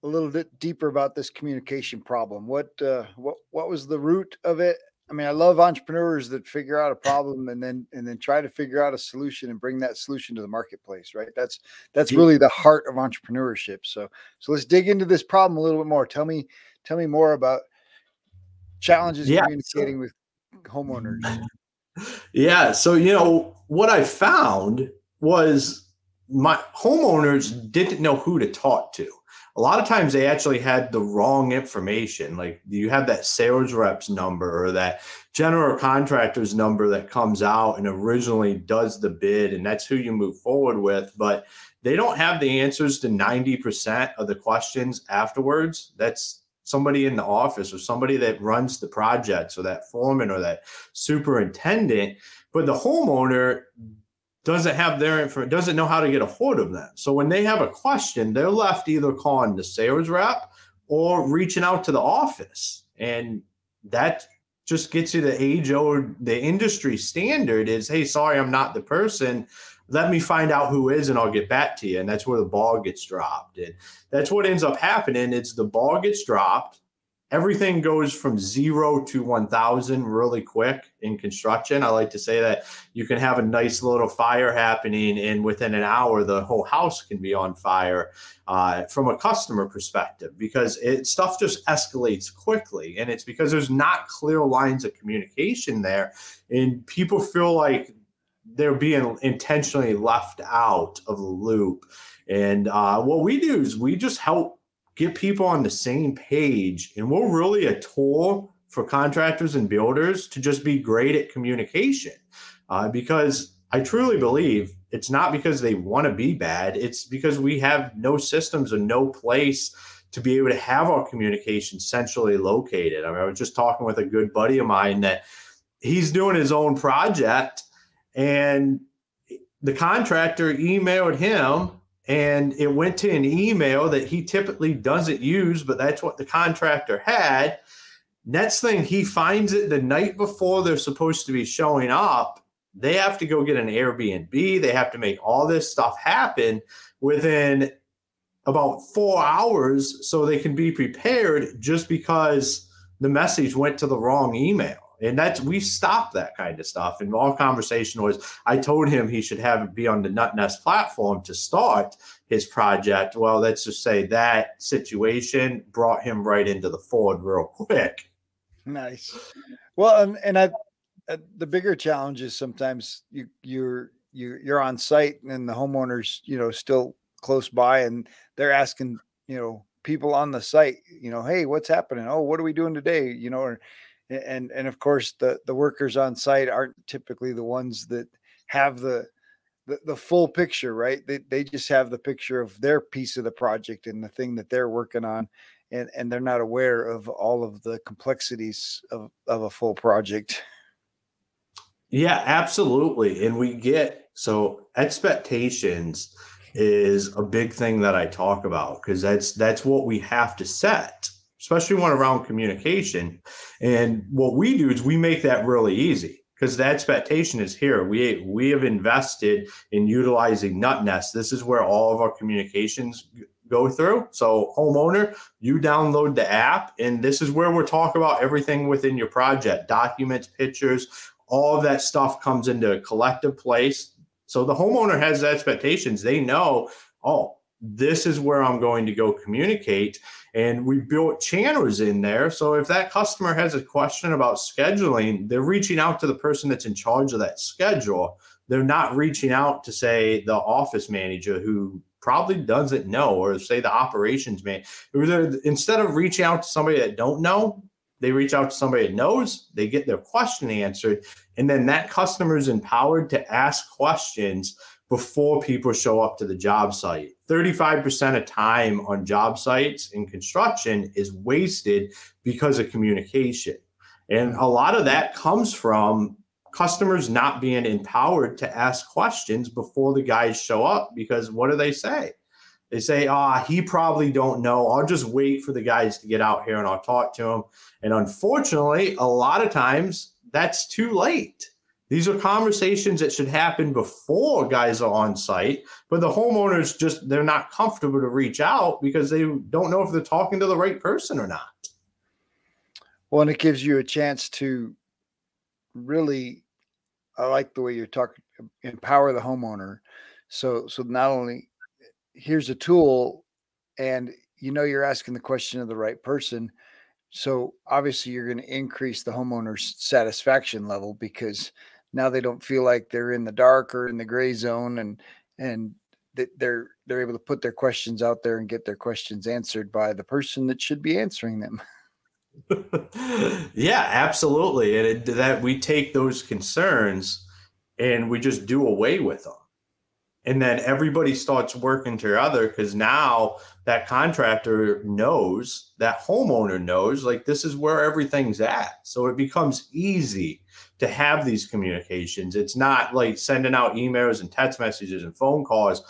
a 0.03 0.07
little 0.07 0.31
bit 0.31 0.59
deeper 0.59 0.89
about 0.89 1.15
this 1.15 1.31
communication 1.31 2.01
problem. 2.01 2.47
What 2.47 2.71
uh, 2.81 3.05
what 3.17 3.37
what 3.51 3.69
was 3.69 3.87
the 3.87 3.99
root 3.99 4.37
of 4.45 4.61
it? 4.61 4.79
I 5.09 5.13
mean, 5.13 5.27
I 5.27 5.31
love 5.31 5.61
entrepreneurs 5.61 6.29
that 6.31 6.49
figure 6.49 6.81
out 6.81 6.91
a 6.91 6.97
problem 6.97 7.49
and 7.49 7.63
then 7.63 7.87
and 7.93 8.07
then 8.07 8.19
try 8.19 8.41
to 8.41 8.49
figure 8.49 8.83
out 8.83 8.95
a 8.95 8.99
solution 8.99 9.51
and 9.51 9.61
bring 9.61 9.79
that 9.79 9.97
solution 9.97 10.35
to 10.37 10.43
the 10.43 10.49
marketplace, 10.49 11.15
right? 11.15 11.29
That's 11.37 11.61
that's 11.93 12.13
really 12.13 12.39
the 12.39 12.49
heart 12.49 12.85
of 12.89 12.97
entrepreneurship. 12.97 13.81
So 13.83 14.09
so 14.39 14.53
let's 14.53 14.65
dig 14.65 14.89
into 14.89 15.05
this 15.05 15.23
problem 15.23 15.59
a 15.59 15.61
little 15.61 15.81
bit 15.81 15.89
more. 15.89 16.07
Tell 16.07 16.25
me 16.25 16.47
Tell 16.87 16.97
me 16.97 17.07
more 17.07 17.33
about 17.33 17.63
challenges 18.81 19.29
yeah. 19.29 19.43
communicating 19.43 19.99
with 19.99 20.13
homeowners. 20.65 21.21
Yeah. 22.35 22.73
So, 22.73 22.93
you 22.93 23.15
know, 23.15 23.57
what 23.69 23.89
I 23.89 24.05
found 24.05 24.91
was 25.21 25.89
my 26.29 26.57
homeowners 26.77 27.73
didn't 27.73 28.01
know 28.01 28.17
who 28.17 28.39
to 28.39 28.51
talk 28.51 28.93
to. 28.95 29.09
A 29.57 29.61
lot 29.61 29.81
of 29.81 29.89
times 29.89 30.13
they 30.13 30.27
actually 30.27 30.59
had 30.59 30.93
the 30.93 31.01
wrong 31.01 31.53
information. 31.53 32.37
Like 32.37 32.61
you 32.69 32.91
have 32.91 33.07
that 33.07 33.25
sales 33.25 33.73
rep's 33.73 34.11
number 34.11 34.63
or 34.63 34.73
that 34.73 35.01
general 35.33 35.79
contractor's 35.79 36.55
number 36.55 36.89
that 36.89 37.09
comes 37.09 37.43
out 37.43 37.79
and 37.79 37.87
originally 37.87 38.59
does 38.59 39.01
the 39.01 39.09
bid, 39.09 39.55
and 39.55 39.65
that's 39.65 39.87
who 39.87 39.97
you 39.97 40.13
move 40.13 40.39
forward 40.41 40.79
with. 40.79 41.13
But 41.17 41.47
they 41.83 41.97
don't 41.97 42.19
have 42.19 42.41
the 42.41 42.61
answers 42.61 42.99
to 42.99 43.09
90% 43.09 44.13
of 44.19 44.27
the 44.27 44.35
questions 44.35 45.01
afterwards. 45.09 45.93
That's 45.97 46.43
somebody 46.67 47.07
in 47.07 47.17
the 47.17 47.25
office 47.25 47.73
or 47.73 47.79
somebody 47.79 48.17
that 48.17 48.41
runs 48.41 48.79
the 48.79 48.89
project 48.89 49.57
or 49.57 49.63
that 49.63 49.91
foreman 49.91 50.31
or 50.31 50.41
that 50.41 50.63
superintendent 50.93 52.19
but 52.53 52.67
the 52.67 52.75
homeowner 52.75 53.63
doesn't 54.45 54.77
have 54.77 55.01
their 55.01 55.23
info 55.23 55.45
doesn't 55.45 55.75
know 55.75 55.87
how 55.87 56.01
to 56.01 56.11
get 56.11 56.23
a 56.23 56.27
hold 56.27 56.61
of 56.61 56.73
them. 56.73 56.89
So 56.95 57.13
when 57.13 57.29
they 57.29 57.43
have 57.45 57.61
a 57.61 57.69
question 57.69 58.33
they're 58.33 58.49
left 58.49 58.89
either 58.89 59.13
calling 59.13 59.57
the 59.57 59.65
sales 59.65 60.09
rep 60.09 60.53
or 60.87 61.29
reaching 61.29 61.65
out 61.65 61.83
to 61.85 61.93
the 61.93 62.01
office. 62.01 62.85
And 62.97 63.43
that 63.91 64.27
just 64.67 64.91
gets 64.93 65.15
you 65.15 65.21
the 65.21 65.43
age 65.43 65.71
old 65.73 66.15
the 66.21 66.41
industry 66.41 66.97
standard 66.97 67.69
is 67.69 67.87
hey 67.87 68.05
sorry 68.05 68.37
i'm 68.37 68.51
not 68.51 68.75
the 68.75 68.81
person 68.81 69.47
let 69.89 70.11
me 70.11 70.19
find 70.19 70.51
out 70.51 70.71
who 70.71 70.89
is 70.89 71.09
and 71.09 71.19
I'll 71.19 71.31
get 71.31 71.49
back 71.49 71.77
to 71.79 71.89
you. 71.89 72.01
And 72.01 72.09
that's 72.09 72.27
where 72.27 72.39
the 72.39 72.45
ball 72.45 72.81
gets 72.81 73.05
dropped. 73.05 73.59
And 73.59 73.75
that's 74.11 74.31
what 74.31 74.47
ends 74.47 74.65
up 74.65 74.79
happening. 74.79 75.33
It's 75.33 75.55
the 75.55 75.65
ball 75.65 76.01
gets 76.01 76.25
dropped. 76.25 76.81
Everything 77.33 77.81
goes 77.81 78.15
from 78.15 78.39
zero 78.39 79.05
to 79.05 79.25
1,000 79.25 80.05
really 80.05 80.41
quick 80.41 80.93
in 81.01 81.19
construction. 81.19 81.83
I 81.83 81.89
like 81.89 82.09
to 82.11 82.21
say 82.21 82.41
that 82.41 82.67
you 82.93 83.05
can 83.05 83.19
have 83.19 83.41
a 83.41 83.43
nice 83.43 83.83
little 83.83 84.09
fire 84.09 84.53
happening, 84.53 85.19
and 85.19 85.45
within 85.45 85.75
an 85.75 85.83
hour, 85.83 86.23
the 86.23 86.45
whole 86.45 86.63
house 86.63 87.03
can 87.03 87.19
be 87.19 87.35
on 87.35 87.57
fire 87.57 88.13
uh, 88.47 88.85
from 88.85 89.09
a 89.09 89.19
customer 89.19 89.67
perspective 89.67 90.39
because 90.39 90.77
it, 90.77 91.09
stuff 91.09 91.37
just 91.41 91.67
escalates 91.67 92.33
quickly. 92.33 92.97
And 92.99 93.11
it's 93.11 93.25
because 93.25 93.51
there's 93.51 93.71
not 93.71 94.07
clear 94.07 94.45
lines 94.45 94.85
of 94.85 94.95
communication 94.95 95.83
there. 95.83 96.13
And 96.51 96.87
people 96.87 97.19
feel 97.19 97.55
like 97.55 97.96
they're 98.55 98.75
being 98.75 99.19
intentionally 99.23 99.95
left 99.95 100.41
out 100.41 101.01
of 101.07 101.17
the 101.17 101.23
loop. 101.23 101.85
And 102.29 102.69
uh, 102.69 103.03
what 103.03 103.23
we 103.23 103.41
do 103.41 103.61
is 103.61 103.79
we 103.79 103.97
just 103.97 104.19
help 104.19 104.61
get 104.97 105.15
people 105.15 105.47
on 105.47 105.63
the 105.63 105.71
same 105.71 106.15
page. 106.15 106.93
And 106.97 107.11
we're 107.11 107.31
really 107.31 107.67
a 107.67 107.81
tool 107.81 108.55
for 108.69 108.85
contractors 108.85 109.55
and 109.55 109.69
builders 109.69 110.29
to 110.29 110.41
just 110.41 110.65
be 110.65 110.79
great 110.79 111.15
at 111.15 111.33
communication. 111.33 112.13
Uh, 112.69 112.89
because 112.89 113.57
I 113.71 113.81
truly 113.81 114.19
believe 114.19 114.75
it's 114.91 115.11
not 115.11 115.33
because 115.33 115.61
they 115.61 115.75
want 115.75 116.07
to 116.07 116.13
be 116.13 116.35
bad, 116.35 116.77
it's 116.77 117.05
because 117.05 117.39
we 117.39 117.61
have 117.61 117.93
no 117.97 118.17
systems 118.17 118.73
and 118.73 118.87
no 118.87 119.09
place 119.09 119.75
to 120.13 120.21
be 120.21 120.37
able 120.39 120.49
to 120.49 120.57
have 120.57 120.89
our 120.89 121.09
communication 121.09 121.79
centrally 121.79 122.37
located. 122.37 123.05
I, 123.05 123.11
mean, 123.11 123.21
I 123.21 123.25
was 123.25 123.39
just 123.39 123.55
talking 123.55 123.87
with 123.87 123.99
a 123.99 124.05
good 124.05 124.33
buddy 124.33 124.59
of 124.59 124.67
mine 124.67 125.01
that 125.03 125.25
he's 125.81 126.11
doing 126.11 126.37
his 126.37 126.53
own 126.53 126.75
project 126.75 127.63
and 128.17 128.81
the 129.63 129.75
contractor 129.75 130.53
emailed 130.55 131.17
him 131.17 131.71
and 132.09 132.55
it 132.55 132.73
went 132.73 132.97
to 132.99 133.11
an 133.11 133.25
email 133.25 133.89
that 133.91 134.09
he 134.09 134.25
typically 134.25 134.73
doesn't 134.73 135.21
use, 135.21 135.63
but 135.63 135.77
that's 135.77 136.03
what 136.03 136.17
the 136.17 136.25
contractor 136.25 137.03
had. 137.05 137.59
Next 138.25 138.61
thing, 138.61 138.85
he 138.85 139.05
finds 139.05 139.53
it 139.53 139.69
the 139.69 139.83
night 139.83 140.17
before 140.17 140.63
they're 140.63 140.77
supposed 140.77 141.27
to 141.27 141.33
be 141.33 141.45
showing 141.45 141.91
up. 141.91 142.45
They 142.75 142.95
have 142.95 143.19
to 143.19 143.27
go 143.27 143.45
get 143.45 143.57
an 143.57 143.69
Airbnb. 143.69 144.31
They 144.31 144.73
have 144.73 144.91
to 144.93 144.99
make 144.99 145.19
all 145.23 145.47
this 145.47 145.71
stuff 145.71 145.99
happen 145.99 146.63
within 147.01 147.73
about 148.47 148.79
four 148.95 149.23
hours 149.23 150.09
so 150.09 150.25
they 150.25 150.39
can 150.39 150.55
be 150.55 150.71
prepared 150.71 151.61
just 151.61 151.89
because 151.89 152.69
the 153.01 153.09
message 153.09 153.57
went 153.57 153.79
to 153.79 153.87
the 153.87 153.99
wrong 153.99 154.35
email 154.35 154.86
and 155.01 155.19
that's 155.19 155.41
we 155.41 155.61
stopped 155.61 156.15
that 156.15 156.37
kind 156.37 156.59
of 156.59 156.67
stuff. 156.67 157.01
And 157.01 157.15
our 157.15 157.37
conversation 157.37 158.03
was, 158.03 158.25
I 158.47 158.57
told 158.57 158.89
him 158.89 159.09
he 159.09 159.21
should 159.21 159.39
have 159.39 159.63
it 159.63 159.75
be 159.75 159.87
on 159.87 160.03
the 160.03 160.09
NuttNest 160.09 160.63
platform 160.63 161.23
to 161.25 161.35
start 161.35 161.97
his 162.27 162.47
project. 162.47 163.17
Well, 163.17 163.39
let's 163.39 163.65
just 163.65 163.83
say 163.83 164.07
that 164.07 164.63
situation 164.63 165.65
brought 165.71 166.03
him 166.03 166.27
right 166.27 166.49
into 166.49 166.69
the 166.69 166.79
fold 166.79 167.23
real 167.23 167.45
quick. 167.45 168.11
Nice. 168.65 169.33
Well, 169.77 170.03
and, 170.03 170.19
and 170.25 170.39
I, 170.39 170.51
uh, 171.09 171.19
the 171.37 171.47
bigger 171.47 171.77
challenge 171.77 172.23
is 172.23 172.37
sometimes 172.37 173.03
you 173.13 173.29
you're 173.43 173.93
you 174.13 174.39
you're 174.43 174.61
on 174.61 174.77
site 174.77 175.23
and 175.23 175.49
the 175.49 175.53
homeowners 175.53 176.21
you 176.25 176.37
know 176.37 176.51
still 176.51 176.97
close 177.21 177.49
by 177.49 177.81
and 177.81 178.09
they're 178.37 178.51
asking 178.51 178.99
you 179.29 179.37
know 179.37 179.65
people 179.85 180.15
on 180.15 180.33
the 180.33 180.41
site 180.41 180.79
you 181.01 181.11
know 181.11 181.23
hey 181.23 181.47
what's 181.47 181.69
happening 181.69 182.09
oh 182.09 182.21
what 182.21 182.41
are 182.41 182.45
we 182.45 182.53
doing 182.53 182.75
today 182.75 183.09
you 183.09 183.31
know 183.31 183.39
or 183.39 183.61
and 184.11 184.53
and 184.53 184.69
of 184.69 184.79
course 184.79 185.13
the 185.19 185.39
the 185.47 185.55
workers 185.55 185.97
on 185.97 186.15
site 186.15 186.49
aren't 186.49 186.75
typically 186.87 187.33
the 187.33 187.45
ones 187.45 187.87
that 187.87 188.09
have 188.47 188.81
the 188.81 189.07
the, 189.67 189.79
the 189.85 189.97
full 189.97 190.29
picture 190.29 190.75
right? 190.75 191.05
They, 191.07 191.19
they 191.29 191.45
just 191.45 191.69
have 191.69 191.91
the 191.91 191.99
picture 191.99 192.41
of 192.41 192.61
their 192.61 192.81
piece 192.81 193.17
of 193.17 193.25
the 193.25 193.33
project 193.33 193.87
and 193.87 194.03
the 194.03 194.09
thing 194.09 194.37
that 194.37 194.49
they're 194.49 194.69
working 194.69 195.05
on 195.05 195.29
and 195.73 195.91
and 195.97 196.11
they're 196.11 196.21
not 196.21 196.41
aware 196.41 196.85
of 196.85 197.09
all 197.09 197.43
of 197.43 197.63
the 197.63 197.81
complexities 197.81 198.81
of 198.91 199.11
of 199.27 199.43
a 199.43 199.51
full 199.51 199.75
project. 199.75 200.43
Yeah 201.91 202.23
absolutely 202.25 203.27
and 203.27 203.37
we 203.37 203.55
get 203.55 204.11
so 204.15 204.69
expectations 204.77 206.15
is 206.55 207.15
a 207.17 207.23
big 207.23 207.53
thing 207.53 207.81
that 207.81 207.95
i 207.95 208.07
talk 208.07 208.45
about 208.45 208.81
because 208.83 209.03
that's 209.03 209.33
that's 209.33 209.65
what 209.65 209.85
we 209.85 209.99
have 209.99 210.37
to 210.37 210.45
set 210.45 211.11
especially 211.47 211.77
one 211.77 211.93
around 211.93 212.25
communication. 212.25 213.21
And 213.61 214.05
what 214.11 214.35
we 214.35 214.59
do 214.59 214.69
is 214.69 214.83
we 214.83 214.97
make 214.97 215.23
that 215.23 215.47
really 215.47 215.77
easy 215.77 216.25
because 216.35 216.57
the 216.57 216.65
expectation 216.65 217.39
is 217.39 217.57
here. 217.57 217.87
We 217.87 218.25
we 218.27 218.51
have 218.51 218.65
invested 218.65 219.49
in 219.71 219.87
utilizing 219.87 220.61
NuttNest. 220.61 221.13
This 221.13 221.33
is 221.33 221.45
where 221.45 221.63
all 221.63 221.95
of 221.95 222.01
our 222.01 222.11
communications 222.11 223.09
go 223.49 223.69
through. 223.69 224.09
So 224.11 224.55
homeowner, 224.59 225.17
you 225.39 225.61
download 225.61 226.17
the 226.17 226.29
app, 226.29 226.73
and 226.81 227.01
this 227.01 227.23
is 227.23 227.31
where 227.31 227.53
we're 227.53 227.65
talking 227.65 228.03
about 228.03 228.25
everything 228.25 228.67
within 228.67 228.99
your 228.99 229.07
project, 229.07 229.69
documents, 229.69 230.27
pictures, 230.27 230.89
all 231.29 231.57
of 231.57 231.63
that 231.63 231.81
stuff 231.81 232.21
comes 232.21 232.49
into 232.49 232.73
a 232.73 232.81
collective 232.81 233.39
place. 233.39 233.93
So 234.27 234.45
the 234.45 234.55
homeowner 234.55 234.99
has 234.99 235.23
expectations. 235.23 236.03
They 236.03 236.21
know, 236.21 236.71
oh, 237.05 237.37
this 237.61 238.05
is 238.05 238.21
where 238.21 238.43
I'm 238.43 238.61
going 238.61 238.85
to 238.87 238.95
go 238.95 239.13
communicate. 239.13 240.01
And 240.37 240.67
we 240.67 240.81
built 240.81 241.21
channels 241.21 241.81
in 241.81 242.03
there. 242.03 242.31
So 242.31 242.55
if 242.55 242.69
that 242.69 242.91
customer 242.91 243.33
has 243.33 243.55
a 243.55 243.63
question 243.63 244.13
about 244.13 244.37
scheduling, 244.37 245.29
they're 245.29 245.41
reaching 245.41 245.79
out 245.79 245.99
to 246.01 246.07
the 246.07 246.15
person 246.15 246.51
that's 246.51 246.67
in 246.67 246.75
charge 246.75 247.15
of 247.15 247.21
that 247.21 247.41
schedule. 247.41 248.21
They're 248.47 248.63
not 248.63 248.95
reaching 248.95 249.33
out 249.33 249.65
to, 249.65 249.73
say, 249.73 250.23
the 250.25 250.35
office 250.35 250.91
manager 250.91 251.41
who 251.41 251.81
probably 252.03 252.37
doesn't 252.37 252.87
know, 252.87 253.15
or 253.15 253.39
say 253.39 253.61
the 253.61 253.73
operations 253.73 254.45
man. 254.45 254.63
Instead 254.93 255.81
of 255.81 255.95
reaching 255.95 256.25
out 256.27 256.43
to 256.43 256.49
somebody 256.49 256.79
that 256.81 256.99
don't 256.99 257.23
know, 257.23 257.65
they 258.01 258.13
reach 258.13 258.35
out 258.35 258.51
to 258.51 258.57
somebody 258.57 258.87
that 258.87 258.95
knows, 258.95 259.49
they 259.55 259.67
get 259.67 259.87
their 259.87 259.97
question 259.97 260.51
answered, 260.51 261.05
and 261.39 261.49
then 261.49 261.65
that 261.65 261.89
customer 261.89 262.37
is 262.37 262.49
empowered 262.49 263.09
to 263.09 263.33
ask 263.33 263.71
questions 263.71 264.55
before 264.91 265.41
people 265.41 265.73
show 265.73 266.01
up 266.01 266.19
to 266.19 266.27
the 266.27 266.37
job 266.37 266.75
site. 266.75 267.16
35% 267.29 268.17
of 268.17 268.25
time 268.25 268.81
on 268.87 269.05
job 269.05 269.39
sites 269.39 269.91
in 269.93 270.07
construction 270.07 270.91
is 270.95 271.13
wasted 271.13 271.93
because 272.23 272.59
of 272.59 272.71
communication. 272.71 273.57
And 274.09 274.35
a 274.37 274.47
lot 274.47 274.77
of 274.77 274.85
that 274.85 275.15
comes 275.15 275.53
from 275.53 276.17
customers 276.53 277.11
not 277.11 277.41
being 277.41 277.67
empowered 277.67 278.39
to 278.39 278.57
ask 278.57 278.89
questions 278.89 279.49
before 279.49 279.93
the 279.93 280.03
guys 280.03 280.41
show 280.41 280.65
up 280.65 280.93
because 280.95 281.31
what 281.31 281.51
do 281.51 281.57
they 281.57 281.73
say? 281.73 282.13
They 282.71 282.81
say, 282.81 283.07
"Ah, 283.07 283.41
oh, 283.41 283.45
he 283.47 283.63
probably 283.63 284.11
don't 284.11 284.41
know. 284.41 284.69
I'll 284.69 284.87
just 284.87 285.05
wait 285.05 285.45
for 285.45 285.53
the 285.53 285.63
guys 285.63 285.99
to 285.99 286.09
get 286.09 286.21
out 286.21 286.45
here 286.45 286.57
and 286.57 286.67
I'll 286.67 286.81
talk 286.81 287.15
to 287.17 287.29
him." 287.29 287.43
And 287.83 287.93
unfortunately, 287.93 288.97
a 288.99 289.05
lot 289.05 289.45
of 289.45 289.51
times 289.51 290.15
that's 290.33 290.67
too 290.69 290.93
late 290.93 291.51
these 291.89 292.09
are 292.09 292.19
conversations 292.19 293.01
that 293.01 293.13
should 293.13 293.29
happen 293.29 293.73
before 293.73 294.49
guys 294.49 294.83
are 294.83 294.93
on 294.93 295.17
site, 295.17 295.65
but 295.89 296.01
the 296.01 296.11
homeowners 296.11 296.79
just 296.79 297.09
they're 297.09 297.23
not 297.23 297.51
comfortable 297.51 298.01
to 298.01 298.09
reach 298.09 298.41
out 298.41 298.83
because 298.83 299.09
they 299.09 299.21
don't 299.21 299.71
know 299.71 299.83
if 299.83 299.93
they're 299.93 300.01
talking 300.01 300.41
to 300.41 300.47
the 300.47 300.57
right 300.57 300.81
person 300.81 301.21
or 301.21 301.29
not. 301.29 301.49
Well, 303.11 303.23
and 303.23 303.31
it 303.31 303.39
gives 303.39 303.65
you 303.65 303.79
a 303.79 303.85
chance 303.85 304.29
to 304.31 304.75
really 305.75 306.43
I 307.17 307.27
like 307.27 307.55
the 307.55 307.63
way 307.63 307.75
you're 307.75 307.87
talking 307.87 308.23
empower 308.63 309.13
the 309.13 309.21
homeowner. 309.21 309.79
So 310.29 310.67
so 310.67 310.83
not 310.83 311.11
only 311.11 311.49
here's 312.15 312.51
a 312.51 312.55
tool 312.55 313.25
and 313.79 314.11
you 314.39 314.51
know 314.51 314.65
you're 314.65 314.83
asking 314.83 315.15
the 315.15 315.21
question 315.21 315.61
of 315.61 315.69
the 315.69 315.77
right 315.77 316.03
person. 316.03 316.51
So 317.11 317.55
obviously 317.69 318.13
you're 318.13 318.27
going 318.27 318.43
to 318.43 318.55
increase 318.55 319.03
the 319.03 319.13
homeowner's 319.13 319.77
satisfaction 319.79 320.67
level 320.67 320.95
because 320.95 321.53
now 321.93 322.11
they 322.11 322.21
don't 322.21 322.43
feel 322.43 322.65
like 322.65 322.89
they're 322.91 323.13
in 323.13 323.25
the 323.25 323.33
dark 323.33 323.75
or 323.75 323.89
in 323.89 323.97
the 323.97 324.05
gray 324.05 324.33
zone 324.33 324.79
and 324.79 325.03
and 325.39 325.75
they're 326.39 326.71
they're 326.87 327.03
able 327.03 327.13
to 327.13 327.19
put 327.19 327.43
their 327.43 327.53
questions 327.53 328.03
out 328.03 328.23
there 328.23 328.39
and 328.39 328.49
get 328.49 328.65
their 328.65 328.77
questions 328.77 329.27
answered 329.27 329.71
by 329.71 329.93
the 329.93 330.05
person 330.05 330.47
that 330.47 330.61
should 330.61 330.83
be 330.83 330.99
answering 330.99 331.41
them. 331.41 331.61
yeah, 333.55 333.89
absolutely. 333.91 334.79
And 334.79 334.87
it, 334.87 335.07
that 335.17 335.43
we 335.43 335.59
take 335.59 335.93
those 335.93 336.23
concerns 336.23 337.27
and 337.79 338.11
we 338.11 338.21
just 338.21 338.47
do 338.47 338.67
away 338.67 338.99
with 338.99 339.25
them. 339.25 339.33
And 340.25 340.43
then 340.43 340.59
everybody 340.61 341.15
starts 341.15 341.55
working 341.55 341.97
together 341.97 342.49
because 342.49 342.75
now 342.75 343.37
that 343.65 343.87
contractor 343.87 344.83
knows, 344.85 345.73
that 345.79 346.01
homeowner 346.01 346.61
knows, 346.61 347.05
like 347.05 347.25
this 347.25 347.45
is 347.45 347.57
where 347.57 347.85
everything's 347.85 348.41
at. 348.41 348.81
So 348.83 349.07
it 349.07 349.17
becomes 349.17 349.69
easy 349.73 350.43
to 350.79 350.87
have 350.87 351.25
these 351.25 351.47
communications. 351.47 352.37
It's 352.37 352.57
not 352.57 352.95
like 352.95 353.19
sending 353.19 353.55
out 353.55 353.75
emails 353.75 354.21
and 354.21 354.31
text 354.31 354.61
messages 354.61 355.05
and 355.05 355.17
phone 355.17 355.45
calls, 355.45 355.83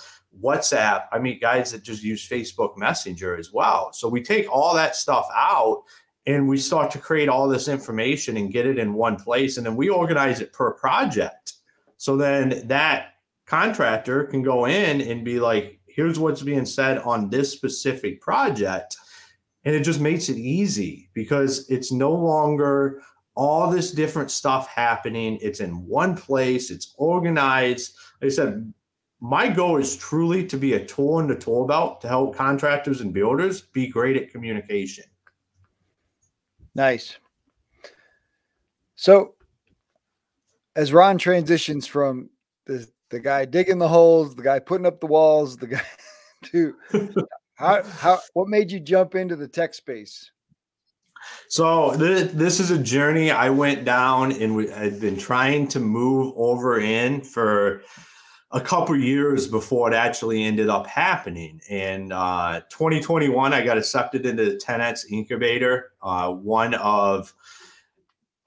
WhatsApp. 0.42 1.04
I 1.12 1.18
mean, 1.18 1.38
guys 1.40 1.73
that 1.73 1.82
just 1.82 2.02
use 2.02 2.28
Facebook 2.28 2.76
Messenger 2.76 3.37
as 3.37 3.52
well. 3.52 3.92
So 3.92 4.08
we 4.08 4.23
take 4.23 4.50
all 4.50 4.75
that 4.75 4.96
stuff 4.96 5.26
out 5.35 5.82
and 6.26 6.49
we 6.49 6.58
start 6.58 6.90
to 6.90 6.99
create 6.99 7.28
all 7.28 7.49
this 7.49 7.68
information 7.68 8.37
and 8.37 8.52
get 8.52 8.66
it 8.66 8.78
in 8.78 8.94
one 8.94 9.16
place. 9.16 9.56
And 9.56 9.66
then 9.66 9.76
we 9.76 9.88
organize 9.88 10.40
it 10.40 10.52
per 10.52 10.73
project. 10.73 11.54
So 11.96 12.16
then 12.16 12.66
that 12.66 13.14
contractor 13.46 14.25
can 14.25 14.42
go 14.42 14.66
in 14.66 15.00
and 15.00 15.25
be 15.25 15.38
like, 15.38 15.80
here's 15.87 16.18
what's 16.18 16.42
being 16.42 16.66
said 16.66 16.99
on 16.99 17.30
this 17.30 17.52
specific 17.52 18.20
project. 18.20 18.96
And 19.64 19.75
it 19.75 19.82
just 19.82 20.00
makes 20.00 20.28
it 20.28 20.37
easy 20.37 21.08
because 21.14 21.68
it's 21.70 21.90
no 21.90 22.12
longer 22.12 23.02
all 23.37 23.71
this 23.71 23.93
different 23.93 24.31
stuff 24.31 24.69
happening. 24.69 25.38
It's 25.40 25.61
in 25.61 25.87
one 25.87 26.16
place, 26.16 26.71
it's 26.71 26.95
organized. 26.97 27.97
Like 28.21 28.33
I 28.33 28.35
said, 28.35 28.73
my 29.21 29.49
goal 29.49 29.76
is 29.76 29.97
truly 29.97 30.47
to 30.47 30.57
be 30.57 30.75
a 30.75 30.85
tool 30.85 31.21
in 31.21 31.26
the 31.26 31.37
tool 31.37 31.66
belt 31.66 32.00
to 32.00 32.09
help 32.09 32.35
contractors 32.35 33.00
and 33.00 33.12
builders 33.12 33.61
be 33.61 33.87
great 33.87 34.16
at 34.16 34.31
communication. 34.31 35.05
Nice. 36.75 37.16
So, 38.97 39.35
as 40.75 40.93
Ron 40.93 41.19
transitions 41.19 41.87
from 41.87 42.31
the 42.66 42.88
the 43.11 43.21
guy 43.21 43.45
digging 43.45 43.78
the 43.78 43.88
holes, 43.88 44.35
the 44.35 44.43
guy 44.43 44.59
putting 44.59 44.87
up 44.87 45.00
the 45.00 45.07
walls, 45.07 45.57
the 45.57 45.69
guy 45.69 45.83
to 46.45 46.75
how 47.55 47.83
how 47.83 48.19
what 48.35 48.49
made 48.49 48.71
you 48.71 48.81
jump 48.81 49.14
into 49.14 49.37
the 49.37 49.49
tech 49.49 49.75
space? 49.75 50.31
So 51.49 51.97
th- 51.97 52.33
this 52.33 52.61
is 52.61 52.71
a 52.71 52.78
journey 52.78 53.30
I 53.30 53.50
went 53.50 53.85
down, 53.85 54.33
and 54.33 54.56
we, 54.56 54.73
I've 54.73 55.00
been 55.00 55.16
trying 55.16 55.68
to 55.68 55.80
move 55.80 56.33
over 56.37 56.80
in 56.80 57.23
for 57.23 57.83
a 58.52 58.61
couple 58.61 58.97
years 58.97 59.47
before 59.47 59.92
it 59.92 59.95
actually 59.95 60.45
ended 60.45 60.68
up 60.68 60.87
happening. 60.87 61.61
And 61.68 62.12
uh, 62.12 62.62
2021, 62.71 63.52
I 63.52 63.64
got 63.64 63.78
accepted 63.78 64.25
into 64.25 64.45
the 64.45 64.56
10x 64.56 65.11
incubator, 65.11 65.92
uh, 66.02 66.33
one 66.33 66.75
of 66.75 67.35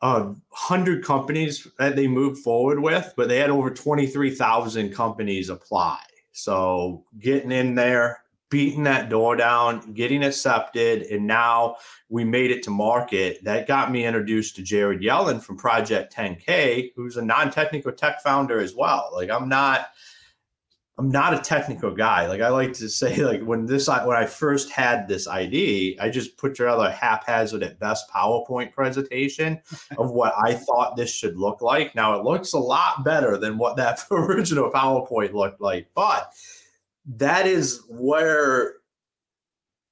a 0.01 0.33
hundred 0.51 1.03
companies 1.03 1.67
that 1.77 1.95
they 1.95 2.07
moved 2.07 2.41
forward 2.41 2.79
with, 2.79 3.13
but 3.17 3.27
they 3.27 3.37
had 3.37 3.49
over 3.49 3.69
23,000 3.69 4.93
companies 4.93 5.49
apply. 5.49 5.99
So 6.31 7.03
getting 7.19 7.51
in 7.51 7.75
there, 7.75 8.23
beating 8.49 8.83
that 8.83 9.09
door 9.09 9.35
down, 9.35 9.93
getting 9.93 10.23
accepted, 10.23 11.03
and 11.03 11.27
now 11.27 11.77
we 12.09 12.23
made 12.23 12.51
it 12.51 12.63
to 12.63 12.71
market. 12.71 13.43
That 13.43 13.67
got 13.67 13.91
me 13.91 14.05
introduced 14.05 14.55
to 14.55 14.63
Jared 14.63 15.01
Yellen 15.01 15.41
from 15.41 15.57
Project 15.57 16.13
10K, 16.15 16.91
who's 16.95 17.17
a 17.17 17.21
non-technical 17.21 17.91
tech 17.91 18.21
founder 18.21 18.59
as 18.59 18.75
well. 18.75 19.09
Like 19.13 19.29
I'm 19.29 19.47
not 19.47 19.89
I'm 20.99 21.09
not 21.09 21.33
a 21.33 21.39
technical 21.39 21.91
guy. 21.91 22.27
Like 22.27 22.41
I 22.41 22.49
like 22.49 22.73
to 22.73 22.89
say, 22.89 23.15
like 23.23 23.41
when 23.41 23.65
this 23.65 23.87
when 23.87 24.17
I 24.17 24.25
first 24.25 24.69
had 24.69 25.07
this 25.07 25.27
ID, 25.27 25.97
I 25.99 26.09
just 26.09 26.37
put 26.37 26.55
together 26.55 26.83
a 26.83 26.91
haphazard 26.91 27.63
at 27.63 27.79
best 27.79 28.09
PowerPoint 28.09 28.73
presentation 28.73 29.61
of 29.97 30.11
what 30.11 30.33
I 30.37 30.55
thought 30.55 30.97
this 30.97 31.13
should 31.13 31.37
look 31.37 31.61
like. 31.61 31.95
Now 31.95 32.19
it 32.19 32.25
looks 32.25 32.51
a 32.51 32.59
lot 32.59 33.05
better 33.05 33.37
than 33.37 33.57
what 33.57 33.77
that 33.77 34.05
original 34.11 34.69
PowerPoint 34.69 35.33
looked 35.33 35.61
like, 35.61 35.87
but 35.95 36.33
that 37.17 37.45
is 37.47 37.83
where 37.89 38.75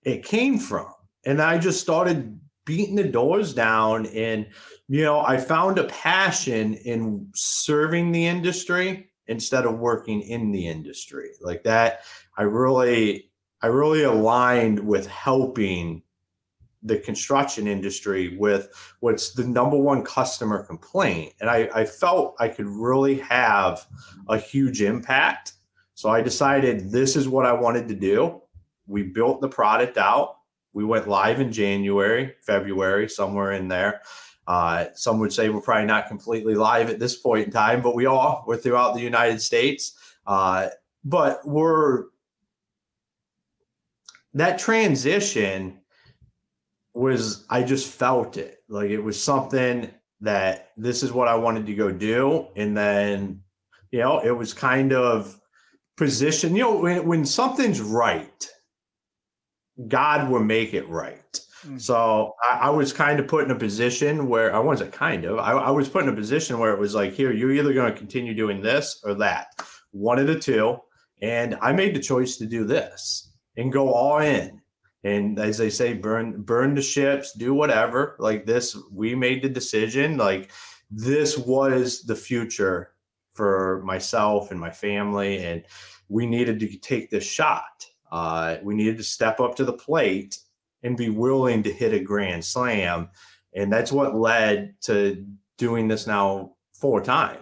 it 0.03 0.23
came 0.23 0.57
from. 0.57 0.87
And 1.25 1.41
I 1.41 1.57
just 1.57 1.81
started 1.81 2.39
beating 2.65 2.95
the 2.95 3.03
doors 3.03 3.53
down 3.53 4.05
and 4.07 4.47
you 4.89 5.03
know, 5.03 5.19
I 5.19 5.35
found 5.35 5.79
a 5.79 5.83
passion 5.85 6.75
in 6.75 7.29
serving 7.33 8.13
the 8.13 8.25
industry 8.25 9.07
instead 9.27 9.65
of 9.65 9.79
working 9.79 10.21
in 10.21 10.51
the 10.51 10.67
industry 10.67 11.31
like 11.41 11.63
that 11.63 12.01
i 12.37 12.43
really 12.43 13.29
i 13.61 13.67
really 13.67 14.03
aligned 14.03 14.79
with 14.79 15.07
helping 15.07 16.01
the 16.83 16.97
construction 16.99 17.67
industry 17.67 18.37
with 18.37 18.69
what's 18.99 19.33
the 19.33 19.43
number 19.43 19.77
one 19.77 20.03
customer 20.03 20.63
complaint 20.63 21.33
and 21.41 21.49
I, 21.49 21.69
I 21.73 21.85
felt 21.85 22.35
i 22.39 22.47
could 22.47 22.67
really 22.67 23.19
have 23.19 23.85
a 24.29 24.37
huge 24.37 24.81
impact 24.81 25.53
so 25.97 26.09
i 26.09 26.21
decided 26.21 26.91
this 26.91 27.15
is 27.15 27.27
what 27.27 27.45
i 27.45 27.51
wanted 27.51 27.87
to 27.87 27.95
do 27.95 28.41
we 28.85 29.01
built 29.01 29.41
the 29.41 29.49
product 29.49 29.97
out 29.97 30.37
we 30.73 30.85
went 30.85 31.07
live 31.07 31.41
in 31.41 31.51
january 31.51 32.33
february 32.41 33.09
somewhere 33.09 33.51
in 33.53 33.67
there 33.67 34.01
uh, 34.47 34.85
some 34.93 35.19
would 35.19 35.33
say 35.33 35.49
we're 35.49 35.59
probably 35.59 35.85
not 35.85 36.07
completely 36.07 36.55
live 36.55 36.89
at 36.89 36.99
this 36.99 37.17
point 37.17 37.45
in 37.45 37.51
time, 37.51 37.81
but 37.81 37.95
we 37.95 38.05
are. 38.05 38.43
We're 38.47 38.55
throughout 38.55 38.93
the 38.95 39.01
United 39.01 39.41
States. 39.41 39.93
Uh, 40.25 40.69
but 41.03 41.45
we're 41.45 42.05
that 44.33 44.59
transition 44.59 45.79
was, 46.93 47.45
I 47.49 47.63
just 47.63 47.87
felt 47.87 48.37
it. 48.37 48.59
Like 48.69 48.89
it 48.89 48.99
was 48.99 49.21
something 49.21 49.89
that 50.21 50.71
this 50.77 51.03
is 51.03 51.11
what 51.11 51.27
I 51.27 51.35
wanted 51.35 51.65
to 51.65 51.75
go 51.75 51.91
do. 51.91 52.47
And 52.55 52.75
then, 52.75 53.41
you 53.91 53.99
know, 53.99 54.19
it 54.19 54.31
was 54.31 54.53
kind 54.53 54.93
of 54.93 55.39
position, 55.97 56.55
you 56.55 56.61
know, 56.61 56.77
when, 56.77 57.05
when 57.05 57.25
something's 57.25 57.81
right, 57.81 58.47
God 59.87 60.29
will 60.29 60.43
make 60.43 60.73
it 60.73 60.87
right. 60.87 61.39
Mm. 61.65 61.81
So 61.81 62.33
I, 62.43 62.59
I, 62.63 62.69
was 62.69 62.93
kind 62.93 63.19
of 63.19 63.27
put 63.27 63.43
in 63.43 63.51
a 63.51 63.55
position 63.55 64.29
where 64.29 64.55
I 64.55 64.59
wasn't 64.59 64.93
kind 64.93 65.25
of, 65.25 65.39
I, 65.39 65.51
I 65.51 65.71
was 65.71 65.89
put 65.89 66.03
in 66.03 66.09
a 66.09 66.15
position 66.15 66.59
where 66.59 66.73
it 66.73 66.79
was 66.79 66.95
like, 66.95 67.13
here, 67.13 67.31
you're 67.31 67.51
either 67.51 67.73
going 67.73 67.91
to 67.91 67.97
continue 67.97 68.33
doing 68.33 68.61
this 68.61 69.01
or 69.03 69.15
that, 69.15 69.47
one 69.91 70.19
of 70.19 70.27
the 70.27 70.39
two. 70.39 70.77
And 71.21 71.57
I 71.61 71.73
made 71.73 71.95
the 71.95 71.99
choice 71.99 72.37
to 72.37 72.45
do 72.45 72.63
this 72.63 73.31
and 73.57 73.73
go 73.73 73.91
all 73.91 74.19
in. 74.19 74.61
And 75.03 75.39
as 75.39 75.57
they 75.57 75.69
say, 75.69 75.93
burn, 75.93 76.41
burn 76.41 76.75
the 76.75 76.81
ships, 76.81 77.33
do 77.33 77.53
whatever. 77.53 78.15
Like 78.19 78.45
this, 78.45 78.77
we 78.91 79.15
made 79.15 79.41
the 79.41 79.49
decision. 79.49 80.17
Like 80.17 80.51
this 80.91 81.37
was 81.37 82.03
the 82.03 82.15
future 82.15 82.91
for 83.37 83.81
myself 83.85 84.51
and 84.51 84.59
my 84.59 84.71
family. 84.71 85.45
And 85.45 85.63
we 86.09 86.25
needed 86.25 86.59
to 86.59 86.77
take 86.77 87.09
this 87.09 87.23
shot. 87.23 87.85
Uh, 88.11 88.57
we 88.63 88.75
needed 88.75 88.97
to 88.97 89.03
step 89.03 89.39
up 89.39 89.55
to 89.55 89.65
the 89.65 89.73
plate 89.73 90.39
and 90.83 90.97
be 90.97 91.09
willing 91.09 91.63
to 91.63 91.71
hit 91.71 91.93
a 91.93 91.99
grand 91.99 92.43
slam. 92.43 93.09
And 93.53 93.71
that's 93.71 93.91
what 93.91 94.15
led 94.15 94.75
to 94.81 95.25
doing 95.57 95.87
this 95.87 96.07
now 96.07 96.55
four 96.73 97.01
time. 97.01 97.39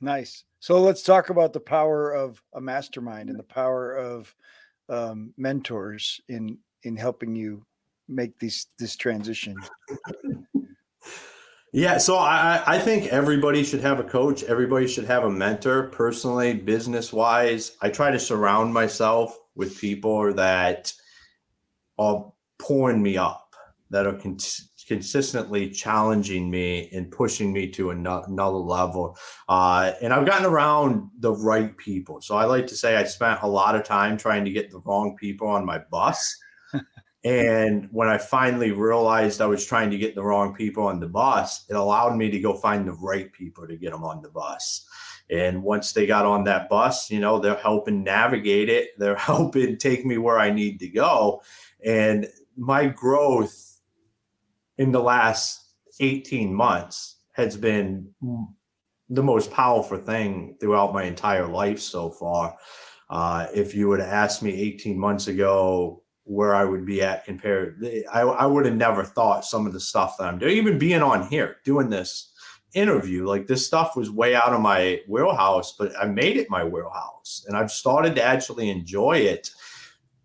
Nice. 0.00 0.44
So 0.60 0.80
let's 0.80 1.02
talk 1.02 1.30
about 1.30 1.52
the 1.52 1.60
power 1.60 2.12
of 2.12 2.42
a 2.54 2.60
mastermind 2.60 3.30
and 3.30 3.38
the 3.38 3.44
power 3.44 3.94
of 3.94 4.34
um, 4.88 5.32
mentors 5.36 6.20
in 6.28 6.58
in 6.84 6.96
helping 6.96 7.34
you 7.34 7.64
make 8.08 8.38
these 8.38 8.66
this 8.78 8.96
transition. 8.96 9.56
Yeah, 11.74 11.96
so 11.96 12.16
I, 12.16 12.62
I 12.66 12.78
think 12.78 13.06
everybody 13.06 13.64
should 13.64 13.80
have 13.80 13.98
a 13.98 14.04
coach. 14.04 14.42
Everybody 14.42 14.86
should 14.86 15.06
have 15.06 15.24
a 15.24 15.30
mentor. 15.30 15.84
Personally, 15.84 16.52
business 16.52 17.14
wise, 17.14 17.78
I 17.80 17.88
try 17.88 18.10
to 18.10 18.18
surround 18.18 18.74
myself 18.74 19.38
with 19.54 19.80
people 19.80 20.34
that 20.34 20.92
are 21.98 22.30
pouring 22.58 23.02
me 23.02 23.16
up, 23.16 23.54
that 23.88 24.06
are 24.06 24.18
con- 24.18 24.36
consistently 24.86 25.70
challenging 25.70 26.50
me 26.50 26.90
and 26.92 27.10
pushing 27.10 27.54
me 27.54 27.70
to 27.70 27.88
another 27.88 28.58
level. 28.58 29.16
Uh, 29.48 29.92
and 30.02 30.12
I've 30.12 30.26
gotten 30.26 30.44
around 30.44 31.08
the 31.20 31.32
right 31.32 31.74
people. 31.78 32.20
So 32.20 32.36
I 32.36 32.44
like 32.44 32.66
to 32.66 32.76
say 32.76 32.96
I 32.96 33.04
spent 33.04 33.40
a 33.40 33.48
lot 33.48 33.76
of 33.76 33.84
time 33.84 34.18
trying 34.18 34.44
to 34.44 34.50
get 34.50 34.70
the 34.70 34.80
wrong 34.80 35.16
people 35.16 35.48
on 35.48 35.64
my 35.64 35.78
bus. 35.90 36.36
And 37.24 37.88
when 37.92 38.08
I 38.08 38.18
finally 38.18 38.72
realized 38.72 39.40
I 39.40 39.46
was 39.46 39.64
trying 39.64 39.90
to 39.90 39.98
get 39.98 40.14
the 40.14 40.24
wrong 40.24 40.54
people 40.54 40.84
on 40.84 40.98
the 40.98 41.08
bus, 41.08 41.64
it 41.68 41.74
allowed 41.74 42.16
me 42.16 42.30
to 42.30 42.40
go 42.40 42.54
find 42.54 42.86
the 42.86 42.94
right 42.94 43.32
people 43.32 43.66
to 43.68 43.76
get 43.76 43.92
them 43.92 44.02
on 44.02 44.22
the 44.22 44.28
bus. 44.28 44.88
And 45.30 45.62
once 45.62 45.92
they 45.92 46.04
got 46.04 46.26
on 46.26 46.44
that 46.44 46.68
bus, 46.68 47.10
you 47.10 47.20
know, 47.20 47.38
they're 47.38 47.54
helping 47.54 48.02
navigate 48.02 48.68
it. 48.68 48.90
They're 48.98 49.16
helping 49.16 49.78
take 49.78 50.04
me 50.04 50.18
where 50.18 50.38
I 50.38 50.50
need 50.50 50.80
to 50.80 50.88
go. 50.88 51.42
And 51.84 52.26
my 52.56 52.86
growth 52.86 53.80
in 54.76 54.90
the 54.92 55.00
last 55.00 55.60
18 56.00 56.52
months 56.52 57.16
has 57.32 57.56
been 57.56 58.10
the 59.08 59.22
most 59.22 59.50
powerful 59.50 59.98
thing 59.98 60.56
throughout 60.60 60.92
my 60.92 61.04
entire 61.04 61.46
life 61.46 61.80
so 61.80 62.10
far. 62.10 62.56
Uh, 63.08 63.46
if 63.54 63.74
you 63.74 63.88
would 63.88 64.00
have 64.00 64.08
asked 64.08 64.42
me 64.42 64.52
18 64.52 64.98
months 64.98 65.28
ago 65.28 66.01
where 66.24 66.54
I 66.54 66.64
would 66.64 66.86
be 66.86 67.02
at 67.02 67.24
compared, 67.24 67.84
I, 68.12 68.20
I 68.20 68.46
would 68.46 68.64
have 68.64 68.76
never 68.76 69.04
thought 69.04 69.44
some 69.44 69.66
of 69.66 69.72
the 69.72 69.80
stuff 69.80 70.16
that 70.18 70.28
I'm 70.28 70.38
doing, 70.38 70.56
even 70.56 70.78
being 70.78 71.02
on 71.02 71.26
here, 71.28 71.56
doing 71.64 71.90
this 71.90 72.32
interview, 72.74 73.26
like 73.26 73.46
this 73.46 73.66
stuff 73.66 73.96
was 73.96 74.10
way 74.10 74.34
out 74.34 74.52
of 74.52 74.60
my 74.60 75.00
wheelhouse, 75.08 75.74
but 75.78 75.92
I 76.00 76.06
made 76.06 76.36
it 76.36 76.48
my 76.48 76.64
wheelhouse 76.64 77.44
and 77.46 77.56
I've 77.56 77.70
started 77.70 78.14
to 78.16 78.22
actually 78.22 78.70
enjoy 78.70 79.18
it. 79.18 79.50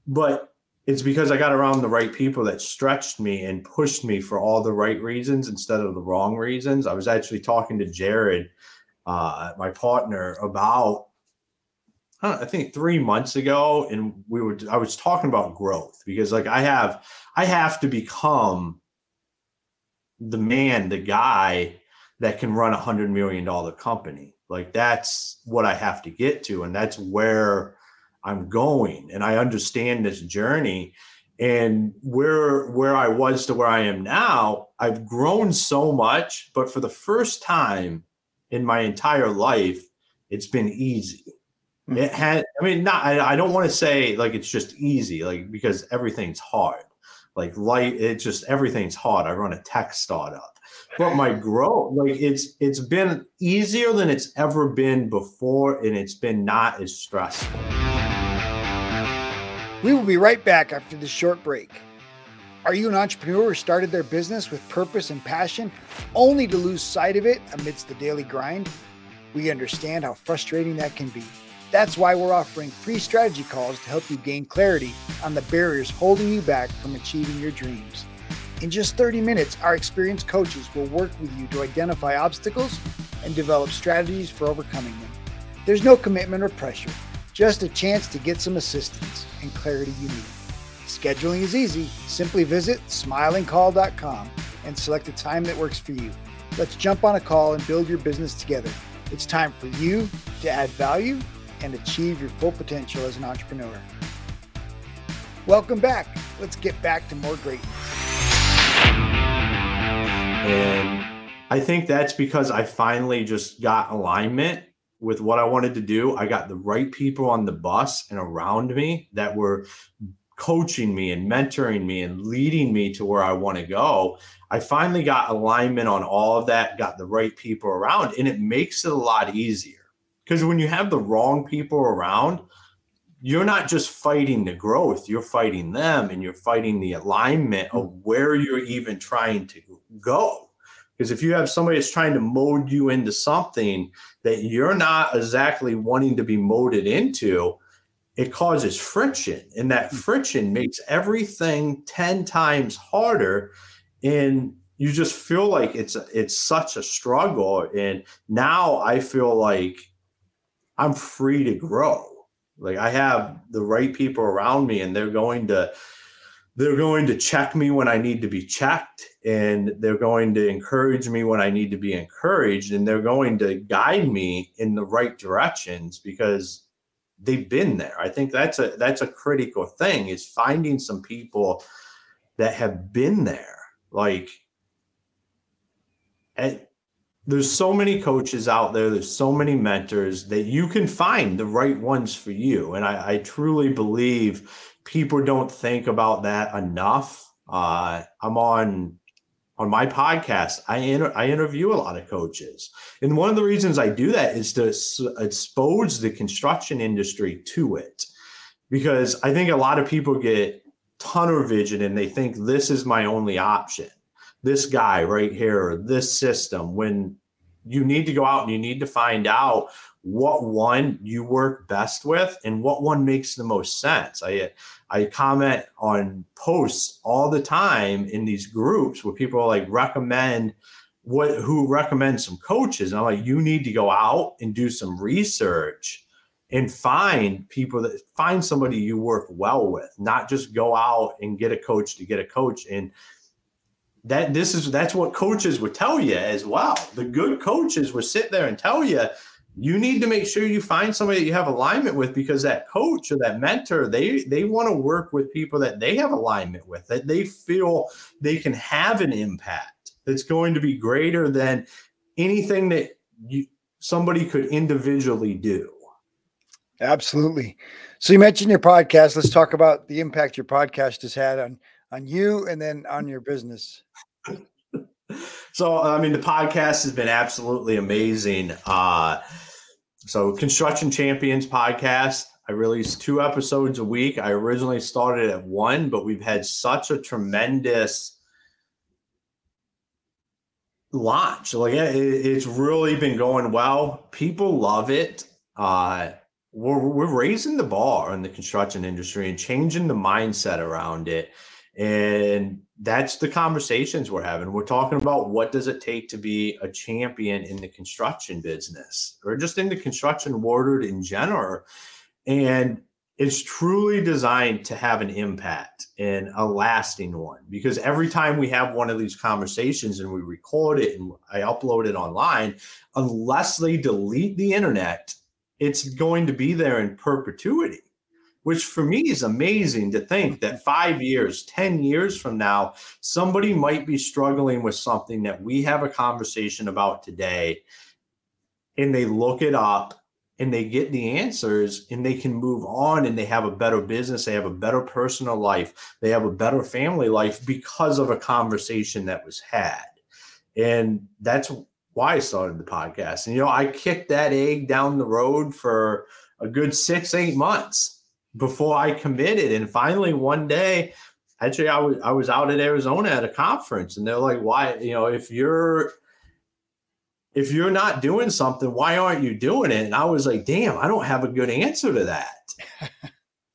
But 0.05 0.53
it's 0.85 1.01
because 1.01 1.31
I 1.31 1.37
got 1.37 1.51
around 1.51 1.81
the 1.81 1.89
right 1.89 2.13
people 2.13 2.45
that 2.45 2.61
stretched 2.61 3.19
me 3.19 3.43
and 3.43 3.65
pushed 3.65 4.05
me 4.05 4.21
for 4.21 4.39
all 4.39 4.63
the 4.63 4.71
right 4.71 5.01
reasons 5.01 5.49
instead 5.49 5.81
of 5.81 5.93
the 5.93 6.01
wrong 6.01 6.37
reasons. 6.37 6.87
I 6.87 6.93
was 6.93 7.09
actually 7.09 7.41
talking 7.41 7.77
to 7.79 7.91
Jared, 7.91 8.49
uh, 9.05 9.51
my 9.57 9.69
partner, 9.71 10.37
about 10.41 11.07
I, 12.21 12.45
think 12.45 12.73
three 12.73 12.99
months 12.99 13.35
ago, 13.35 13.87
and 13.89 14.23
we 14.27 14.41
were 14.41 14.57
I 14.69 14.77
was 14.77 14.95
talking 14.95 15.29
about 15.29 15.55
growth 15.55 16.01
because 16.05 16.31
like 16.31 16.47
I 16.47 16.61
have 16.61 17.05
I 17.35 17.45
have 17.45 17.79
to 17.81 17.87
become 17.87 18.81
the 20.19 20.37
man, 20.37 20.89
the 20.89 20.97
guy 20.97 21.75
that 22.19 22.39
can 22.39 22.53
run 22.53 22.73
a 22.73 22.77
hundred 22.77 23.11
million 23.11 23.45
dollar 23.45 23.71
company. 23.71 24.33
Like 24.49 24.73
that's 24.73 25.41
what 25.45 25.65
I 25.65 25.75
have 25.75 26.01
to 26.03 26.09
get 26.09 26.43
to, 26.43 26.63
and 26.63 26.75
that's 26.75 26.97
where 26.97 27.75
I'm 28.23 28.49
going 28.49 29.09
and 29.13 29.23
I 29.23 29.37
understand 29.37 30.05
this 30.05 30.19
journey 30.21 30.93
and 31.39 31.93
where 32.01 32.67
where 32.71 32.95
I 32.95 33.07
was 33.07 33.45
to 33.45 33.53
where 33.53 33.67
I 33.67 33.81
am 33.81 34.03
now, 34.03 34.69
I've 34.79 35.05
grown 35.05 35.53
so 35.53 35.91
much, 35.91 36.51
but 36.53 36.71
for 36.71 36.79
the 36.79 36.89
first 36.89 37.43
time 37.43 38.03
in 38.49 38.65
my 38.65 38.81
entire 38.81 39.29
life, 39.29 39.81
it's 40.29 40.47
been 40.47 40.69
easy. 40.69 41.23
Mm-hmm. 41.89 41.97
It 41.97 42.11
had, 42.11 42.45
I 42.59 42.65
mean, 42.65 42.83
not, 42.83 43.05
I, 43.05 43.33
I 43.33 43.35
don't 43.35 43.53
want 43.53 43.65
to 43.65 43.75
say 43.75 44.17
like 44.17 44.33
it's 44.33 44.49
just 44.49 44.75
easy, 44.75 45.23
like 45.23 45.51
because 45.51 45.87
everything's 45.91 46.39
hard. 46.39 46.83
Like 47.35 47.55
light, 47.55 47.93
it's 48.01 48.23
just 48.23 48.43
everything's 48.45 48.95
hard. 48.95 49.27
I 49.27 49.33
run 49.33 49.53
a 49.53 49.61
tech 49.61 49.93
startup, 49.93 50.57
but 50.97 51.13
my 51.13 51.31
growth, 51.47 51.93
like 51.95 52.19
it's 52.19 52.55
it's 52.59 52.79
been 52.79 53.25
easier 53.39 53.93
than 53.93 54.09
it's 54.09 54.33
ever 54.35 54.69
been 54.69 55.07
before, 55.09 55.79
and 55.85 55.95
it's 55.95 56.15
been 56.15 56.43
not 56.43 56.81
as 56.81 56.97
stressful. 56.97 57.59
We 59.83 59.93
will 59.93 60.03
be 60.03 60.17
right 60.17 60.43
back 60.43 60.73
after 60.73 60.97
this 60.97 61.11
short 61.11 61.43
break. 61.43 61.71
Are 62.65 62.73
you 62.73 62.89
an 62.89 62.95
entrepreneur 62.95 63.49
who 63.49 63.53
started 63.53 63.91
their 63.91 64.03
business 64.03 64.51
with 64.51 64.67
purpose 64.67 65.11
and 65.11 65.23
passion 65.23 65.71
only 66.15 66.47
to 66.47 66.57
lose 66.57 66.81
sight 66.81 67.15
of 67.15 67.25
it 67.25 67.39
amidst 67.53 67.87
the 67.87 67.93
daily 67.93 68.23
grind? 68.23 68.67
We 69.33 69.51
understand 69.51 70.03
how 70.03 70.15
frustrating 70.15 70.75
that 70.77 70.95
can 70.95 71.09
be. 71.09 71.23
That's 71.69 71.97
why 71.97 72.15
we're 72.15 72.33
offering 72.33 72.69
free 72.69 72.97
strategy 72.97 73.43
calls 73.43 73.79
to 73.79 73.89
help 73.89 74.09
you 74.09 74.17
gain 74.17 74.45
clarity 74.45 74.93
on 75.23 75.33
the 75.33 75.41
barriers 75.43 75.89
holding 75.89 76.31
you 76.31 76.41
back 76.41 76.69
from 76.69 76.95
achieving 76.95 77.39
your 77.41 77.51
dreams. 77.51 78.05
In 78.61 78.71
just 78.71 78.95
30 78.95 79.21
minutes, 79.21 79.57
our 79.61 79.75
experienced 79.75 80.27
coaches 80.27 80.73
will 80.73 80.85
work 80.85 81.11
with 81.19 81.37
you 81.37 81.45
to 81.47 81.61
identify 81.61 82.15
obstacles 82.15 82.79
and 83.23 83.35
develop 83.35 83.69
strategies 83.69 84.29
for 84.29 84.47
overcoming 84.47 84.97
them. 84.99 85.11
There's 85.65 85.83
no 85.83 85.97
commitment 85.97 86.41
or 86.41 86.49
pressure, 86.49 86.89
just 87.33 87.63
a 87.63 87.69
chance 87.69 88.07
to 88.07 88.17
get 88.17 88.39
some 88.39 88.55
assistance 88.55 89.25
and 89.41 89.53
clarity 89.53 89.91
you 89.99 90.07
need. 90.07 90.25
Scheduling 90.85 91.41
is 91.41 91.53
easy. 91.53 91.85
Simply 92.07 92.45
visit 92.45 92.79
smilingcall.com 92.87 94.31
and 94.65 94.77
select 94.77 95.09
a 95.09 95.11
time 95.11 95.43
that 95.43 95.57
works 95.57 95.77
for 95.77 95.91
you. 95.91 96.11
Let's 96.57 96.75
jump 96.77 97.03
on 97.03 97.17
a 97.17 97.19
call 97.19 97.53
and 97.53 97.67
build 97.67 97.89
your 97.89 97.97
business 97.97 98.33
together. 98.33 98.71
It's 99.11 99.25
time 99.25 99.51
for 99.59 99.67
you 99.67 100.09
to 100.41 100.49
add 100.49 100.69
value 100.71 101.19
and 101.61 101.73
achieve 101.73 102.19
your 102.19 102.29
full 102.29 102.51
potential 102.51 103.03
as 103.03 103.17
an 103.17 103.23
entrepreneur. 103.23 103.79
Welcome 105.45 105.79
back. 105.79 106.07
Let's 106.39 106.55
get 106.55 106.79
back 106.81 107.07
to 107.09 107.15
more 107.15 107.35
greatness. 107.37 107.67
And 110.45 111.05
I 111.49 111.59
think 111.59 111.87
that's 111.87 112.13
because 112.13 112.51
I 112.51 112.63
finally 112.63 113.23
just 113.23 113.61
got 113.61 113.91
alignment 113.91 114.63
with 114.99 115.21
what 115.21 115.39
I 115.39 115.43
wanted 115.43 115.73
to 115.75 115.81
do. 115.81 116.17
I 116.17 116.25
got 116.25 116.49
the 116.49 116.55
right 116.55 116.91
people 116.91 117.29
on 117.29 117.45
the 117.45 117.51
bus 117.51 118.09
and 118.09 118.19
around 118.19 118.73
me 118.73 119.09
that 119.13 119.35
were 119.35 119.67
coaching 120.37 120.93
me 120.93 121.11
and 121.11 121.29
mentoring 121.29 121.85
me 121.85 122.01
and 122.03 122.21
leading 122.21 122.71
me 122.71 122.93
to 122.93 123.05
where 123.05 123.23
I 123.23 123.33
want 123.33 123.57
to 123.57 123.65
go. 123.65 124.17
I 124.49 124.59
finally 124.59 125.03
got 125.03 125.29
alignment 125.29 125.87
on 125.87 126.03
all 126.03 126.37
of 126.37 126.45
that, 126.47 126.77
got 126.77 126.97
the 126.97 127.05
right 127.05 127.35
people 127.35 127.69
around, 127.69 128.13
and 128.17 128.27
it 128.27 128.39
makes 128.39 128.85
it 128.85 128.91
a 128.91 128.95
lot 128.95 129.35
easier. 129.35 129.76
Because 130.27 130.43
when 130.43 130.59
you 130.59 130.67
have 130.67 130.89
the 130.89 130.99
wrong 130.99 131.45
people 131.45 131.79
around, 131.79 132.41
you're 133.21 133.45
not 133.45 133.69
just 133.69 133.89
fighting 133.89 134.43
the 134.43 134.53
growth, 134.53 135.07
you're 135.07 135.21
fighting 135.21 135.71
them 135.71 136.09
and 136.09 136.21
you're 136.21 136.33
fighting 136.33 136.81
the 136.81 136.93
alignment 136.93 137.69
of 137.73 137.93
where 138.03 138.35
you're 138.35 138.59
even 138.59 138.99
trying 138.99 139.47
to 139.47 139.61
go. 140.01 140.49
Because 140.97 141.11
if 141.11 141.23
you 141.23 141.33
have 141.33 141.49
somebody 141.49 141.77
that's 141.77 141.91
trying 141.91 142.13
to 142.13 142.19
mold 142.19 142.69
you 142.69 142.89
into 142.89 143.11
something 143.11 143.89
that 144.23 144.43
you're 144.43 144.75
not 144.75 145.15
exactly 145.15 145.75
wanting 145.75 146.17
to 146.17 146.23
be 146.23 146.35
molded 146.35 146.87
into, 146.87 147.55
it 148.17 148.33
causes 148.33 148.75
friction. 148.75 149.47
And 149.55 149.71
that 149.71 149.91
hmm. 149.91 149.97
friction 149.97 150.51
makes 150.51 150.79
everything 150.89 151.83
10 151.85 152.25
times 152.25 152.75
harder. 152.75 153.51
And 154.03 154.55
you 154.77 154.91
just 154.91 155.15
feel 155.15 155.47
like 155.47 155.73
it's 155.73 155.95
it's 156.13 156.37
such 156.37 156.75
a 156.75 156.83
struggle. 156.83 157.69
And 157.75 158.03
now 158.27 158.79
I 158.79 158.99
feel 158.99 159.33
like 159.33 159.77
I'm 160.77 160.93
free 160.93 161.43
to 161.43 161.55
grow. 161.55 162.05
Like 162.57 162.77
I 162.77 162.89
have 162.89 163.39
the 163.51 163.61
right 163.61 163.93
people 163.93 164.23
around 164.23 164.67
me 164.67 164.81
and 164.81 164.95
they're 164.95 165.11
going 165.11 165.47
to 165.47 165.73
they're 166.57 166.75
going 166.75 167.05
to 167.05 167.15
check 167.15 167.55
me 167.55 167.69
when 167.69 167.87
I 167.87 167.99
need 167.99 168.19
to 168.23 168.27
be 168.27 168.43
checked, 168.43 169.03
and 169.23 169.75
they're 169.77 169.97
going 169.97 170.33
to 170.33 170.47
encourage 170.47 171.07
me 171.07 171.23
when 171.23 171.39
I 171.39 171.51
need 171.51 171.69
to 171.69 171.77
be 171.77 171.93
encouraged, 171.93 172.73
and 172.73 172.85
they're 172.85 173.01
going 173.01 173.37
to 173.39 173.55
guide 173.55 174.11
me 174.11 174.51
in 174.57 174.73
the 174.73 174.83
right 174.83 175.15
directions 175.19 175.99
because 175.99 176.63
they've 177.21 177.47
been 177.47 177.77
there. 177.77 177.93
I 177.99 178.09
think 178.09 178.31
that's 178.31 178.57
a 178.57 178.69
that's 178.69 179.03
a 179.03 179.07
critical 179.07 179.67
thing 179.67 180.07
is 180.07 180.25
finding 180.25 180.79
some 180.79 181.03
people 181.03 181.63
that 182.37 182.55
have 182.55 182.91
been 182.91 183.23
there. 183.23 183.59
Like, 183.91 184.29
there's 187.27 187.51
so 187.51 187.73
many 187.73 188.01
coaches 188.01 188.47
out 188.47 188.71
there. 188.71 188.89
There's 188.89 189.13
so 189.13 189.33
many 189.33 189.53
mentors 189.53 190.25
that 190.29 190.43
you 190.43 190.67
can 190.67 190.87
find 190.87 191.37
the 191.37 191.45
right 191.45 191.77
ones 191.77 192.15
for 192.15 192.31
you, 192.31 192.75
and 192.75 192.85
I, 192.85 193.13
I 193.13 193.17
truly 193.17 193.73
believe 193.73 194.49
people 194.85 195.23
don't 195.23 195.51
think 195.51 195.87
about 195.87 196.23
that 196.23 196.55
enough. 196.55 197.29
Uh, 197.47 198.03
I'm 198.21 198.37
on 198.37 198.97
on 199.57 199.69
my 199.69 199.85
podcast. 199.85 200.61
I 200.67 200.77
inter- 200.77 201.11
I 201.15 201.27
interview 201.27 201.73
a 201.73 201.75
lot 201.75 201.97
of 201.97 202.09
coaches, 202.09 202.71
and 203.01 203.17
one 203.17 203.29
of 203.29 203.35
the 203.35 203.43
reasons 203.43 203.77
I 203.77 203.89
do 203.89 204.13
that 204.13 204.37
is 204.37 204.53
to 204.53 204.69
s- 204.69 205.01
expose 205.19 205.99
the 205.99 206.09
construction 206.09 206.79
industry 206.79 207.43
to 207.53 207.75
it, 207.75 208.05
because 208.69 209.21
I 209.21 209.33
think 209.33 209.49
a 209.49 209.55
lot 209.57 209.79
of 209.79 209.89
people 209.89 210.17
get 210.17 210.63
tunnel 210.99 211.43
vision 211.43 211.81
and 211.81 211.95
they 211.97 212.07
think 212.07 212.35
this 212.37 212.69
is 212.69 212.85
my 212.85 213.05
only 213.05 213.37
option. 213.37 213.89
This 214.47 214.65
guy 214.65 215.03
right 215.03 215.33
here, 215.33 215.61
or 215.61 215.77
this 215.77 216.17
system. 216.17 216.73
When 216.73 217.17
you 217.65 217.83
need 217.83 218.05
to 218.05 218.13
go 218.13 218.23
out 218.23 218.43
and 218.43 218.51
you 218.51 218.57
need 218.57 218.79
to 218.79 218.87
find 218.87 219.27
out 219.27 219.67
what 220.01 220.45
one 220.45 220.97
you 221.03 221.21
work 221.21 221.67
best 221.67 222.05
with 222.05 222.37
and 222.45 222.63
what 222.63 222.81
one 222.81 223.03
makes 223.03 223.35
the 223.35 223.43
most 223.43 223.81
sense. 223.81 224.23
I 224.23 224.51
I 224.89 225.05
comment 225.05 225.65
on 225.77 226.23
posts 226.35 227.01
all 227.03 227.29
the 227.29 227.41
time 227.41 228.05
in 228.05 228.23
these 228.23 228.47
groups 228.47 229.03
where 229.03 229.13
people 229.13 229.45
like 229.45 229.65
recommend 229.67 230.53
what 231.01 231.41
who 231.41 231.67
recommend 231.67 232.21
some 232.21 232.37
coaches. 232.37 232.91
And 232.91 232.99
I'm 232.99 233.05
like, 233.05 233.25
you 233.25 233.41
need 233.41 233.65
to 233.65 233.73
go 233.73 233.91
out 233.91 234.35
and 234.39 234.55
do 234.55 234.69
some 234.69 234.97
research 235.01 236.05
and 236.51 236.71
find 236.71 237.49
people 237.49 237.81
that 237.81 237.99
find 238.15 238.43
somebody 238.43 238.77
you 238.77 238.97
work 238.97 239.25
well 239.29 239.69
with, 239.69 239.93
not 239.97 240.29
just 240.29 240.53
go 240.53 240.73
out 240.73 241.15
and 241.19 241.37
get 241.37 241.51
a 241.51 241.57
coach 241.57 241.97
to 241.97 242.05
get 242.05 242.19
a 242.19 242.25
coach. 242.25 242.65
And 242.71 242.91
that 244.07 244.33
this 244.33 244.53
is 244.53 244.71
that's 244.71 244.95
what 244.95 245.13
coaches 245.13 245.59
would 245.59 245.73
tell 245.73 245.99
you 245.99 246.15
as 246.15 246.45
well. 246.45 246.77
The 246.95 247.05
good 247.05 247.39
coaches 247.39 247.93
would 247.93 248.05
sit 248.05 248.31
there 248.31 248.47
and 248.47 248.57
tell 248.57 248.83
you 248.83 249.01
you 249.59 249.79
need 249.79 249.99
to 250.01 250.07
make 250.07 250.27
sure 250.27 250.45
you 250.45 250.61
find 250.61 250.95
somebody 250.95 251.19
that 251.19 251.25
you 251.25 251.33
have 251.33 251.47
alignment 251.47 251.95
with 251.95 252.13
because 252.13 252.43
that 252.43 252.69
coach 252.69 253.11
or 253.11 253.17
that 253.17 253.39
mentor 253.39 253.87
they 253.87 254.23
they 254.23 254.43
want 254.43 254.67
to 254.67 254.73
work 254.73 255.11
with 255.11 255.33
people 255.33 255.59
that 255.59 255.79
they 255.79 255.95
have 255.95 256.11
alignment 256.11 256.65
with 256.67 256.85
that 256.87 257.07
they 257.07 257.25
feel 257.25 257.85
they 258.21 258.37
can 258.37 258.53
have 258.53 259.01
an 259.01 259.11
impact 259.11 259.93
that's 260.05 260.23
going 260.23 260.53
to 260.53 260.59
be 260.59 260.77
greater 260.77 261.27
than 261.27 261.65
anything 262.17 262.69
that 262.69 262.91
you 263.27 263.45
somebody 263.79 264.25
could 264.25 264.45
individually 264.47 265.33
do 265.33 265.71
absolutely 266.81 267.57
so 267.97 268.13
you 268.13 268.19
mentioned 268.19 268.51
your 268.51 268.59
podcast 268.59 269.15
let's 269.15 269.29
talk 269.29 269.53
about 269.53 269.87
the 269.87 269.99
impact 269.99 270.37
your 270.37 270.45
podcast 270.45 271.01
has 271.01 271.15
had 271.15 271.39
on 271.39 271.57
on 271.91 272.05
you 272.05 272.47
and 272.47 272.61
then 272.61 272.85
on 272.89 273.07
your 273.07 273.21
business 273.21 273.83
so 275.53 275.81
i 275.81 275.99
mean 275.99 276.11
the 276.11 276.19
podcast 276.19 276.83
has 276.83 276.91
been 276.91 277.07
absolutely 277.07 277.77
amazing 277.77 278.51
uh 278.65 279.21
so, 280.07 280.31
Construction 280.31 280.89
Champions 280.89 281.45
podcast. 281.45 282.27
I 282.47 282.53
release 282.53 282.95
two 282.95 283.21
episodes 283.21 283.77
a 283.77 283.83
week. 283.83 284.17
I 284.17 284.31
originally 284.31 284.79
started 284.79 285.29
at 285.29 285.45
one, 285.45 285.89
but 285.89 286.05
we've 286.05 286.21
had 286.21 286.45
such 286.45 286.91
a 286.91 287.01
tremendous 287.01 288.17
launch. 290.93 291.53
Like 291.53 291.73
it, 291.73 291.95
it's 291.95 292.45
really 292.45 292.95
been 292.95 293.17
going 293.17 293.51
well. 293.51 294.07
People 294.11 294.57
love 294.57 294.89
it. 294.89 295.25
Uh, 295.57 296.11
we're, 296.53 296.79
we're 296.79 297.13
raising 297.13 297.57
the 297.57 297.63
bar 297.63 298.13
in 298.13 298.21
the 298.21 298.29
construction 298.29 298.85
industry 298.85 299.29
and 299.29 299.37
changing 299.37 299.89
the 299.89 299.93
mindset 299.93 300.59
around 300.59 301.09
it. 301.09 301.31
And 301.77 302.63
that's 302.79 303.17
the 303.17 303.29
conversations 303.29 304.09
we're 304.09 304.23
having. 304.23 304.51
We're 304.51 304.65
talking 304.65 304.99
about 304.99 305.29
what 305.29 305.51
does 305.51 305.67
it 305.67 305.79
take 305.79 306.09
to 306.09 306.17
be 306.17 306.57
a 306.61 306.67
champion 306.67 307.43
in 307.43 307.57
the 307.57 307.67
construction 307.67 308.41
business 308.41 309.19
or 309.23 309.37
just 309.37 309.59
in 309.59 309.69
the 309.69 309.75
construction 309.75 310.41
world 310.41 310.83
in 310.83 311.03
general. 311.03 311.61
And 312.25 312.81
it's 313.19 313.43
truly 313.43 314.03
designed 314.03 314.65
to 314.65 314.75
have 314.75 315.01
an 315.01 315.11
impact 315.11 315.87
and 315.99 316.29
a 316.35 316.45
lasting 316.45 317.15
one 317.17 317.41
because 317.49 317.77
every 317.79 318.09
time 318.09 318.37
we 318.37 318.49
have 318.49 318.73
one 318.75 318.89
of 318.89 318.99
these 318.99 319.15
conversations 319.15 319.99
and 319.99 320.11
we 320.11 320.21
record 320.21 320.79
it 320.79 320.99
and 320.99 321.11
I 321.31 321.41
upload 321.41 321.87
it 321.87 321.95
online, 321.95 322.55
unless 322.95 323.57
they 323.57 323.77
delete 323.77 324.37
the 324.37 324.53
internet, 324.53 325.13
it's 325.59 325.89
going 325.89 326.27
to 326.27 326.33
be 326.33 326.53
there 326.53 326.79
in 326.79 326.95
perpetuity 326.95 327.81
which 328.47 328.63
for 328.63 328.81
me 328.81 329.01
is 329.01 329.23
amazing 329.23 329.91
to 329.91 329.99
think 329.99 330.39
that 330.39 330.53
mm-hmm. 330.53 330.63
five 330.63 331.01
years, 331.01 331.43
10 331.47 331.83
years 331.83 332.17
from 332.17 332.37
now, 332.37 332.73
somebody 333.01 333.53
might 333.53 333.85
be 333.85 333.97
struggling 333.97 334.63
with 334.63 334.73
something 334.73 335.21
that 335.21 335.41
we 335.41 335.61
have 335.61 335.83
a 335.83 335.89
conversation 335.89 336.69
about 336.69 337.03
today. 337.03 337.59
And 338.77 338.95
they 338.95 339.03
look 339.03 339.41
it 339.41 339.53
up 339.53 340.01
and 340.39 340.53
they 340.53 340.63
get 340.63 340.93
the 340.93 341.17
answers 341.17 341.87
and 341.91 342.05
they 342.05 342.13
can 342.13 342.33
move 342.33 342.63
on 342.63 343.05
and 343.05 343.17
they 343.17 343.25
have 343.25 343.43
a 343.43 343.51
better 343.51 343.81
business. 343.81 344.23
They 344.23 344.35
have 344.35 344.45
a 344.45 344.49
better 344.49 344.79
personal 344.79 345.35
life. 345.35 345.97
They 345.99 346.11
have 346.11 346.23
a 346.23 346.31
better 346.31 346.63
family 346.63 347.09
life 347.09 347.45
because 347.45 347.99
of 347.99 348.11
a 348.11 348.15
conversation 348.15 349.07
that 349.07 349.25
was 349.25 349.41
had. 349.41 349.83
And 350.55 351.05
that's 351.19 351.51
why 351.95 352.13
I 352.13 352.19
started 352.19 352.59
the 352.59 352.63
podcast. 352.63 353.27
And, 353.27 353.35
you 353.35 353.41
know, 353.41 353.49
I 353.49 353.65
kicked 353.65 354.07
that 354.07 354.31
egg 354.31 354.69
down 354.69 354.97
the 354.97 355.05
road 355.05 355.53
for 355.53 356.05
a 356.39 356.47
good 356.47 356.73
six, 356.73 357.13
eight 357.13 357.35
months 357.35 357.96
before 358.37 358.77
I 358.77 358.91
committed. 358.91 359.51
And 359.51 359.69
finally, 359.69 360.13
one 360.13 360.47
day, 360.47 360.93
actually, 361.41 361.69
I 361.69 361.79
was 361.79 361.97
I 362.03 362.11
was 362.11 362.29
out 362.29 362.51
at 362.51 362.59
Arizona 362.59 363.09
at 363.09 363.23
a 363.23 363.29
conference, 363.29 363.97
and 363.97 364.07
they're 364.07 364.17
like, 364.17 364.39
"Why? 364.39 364.75
You 364.75 364.93
know, 364.93 365.07
if 365.07 365.31
you're 365.31 365.93
if 367.33 367.51
you're 367.51 367.71
not 367.71 368.01
doing 368.01 368.29
something, 368.29 368.73
why 368.73 368.97
aren't 368.97 369.23
you 369.23 369.35
doing 369.35 369.71
it?" 369.71 369.85
And 369.85 369.95
I 369.95 370.05
was 370.05 370.25
like, 370.25 370.45
"Damn, 370.45 370.77
I 370.77 370.87
don't 370.87 371.05
have 371.05 371.23
a 371.23 371.29
good 371.29 371.49
answer 371.49 371.93
to 371.93 372.05
that." 372.05 372.27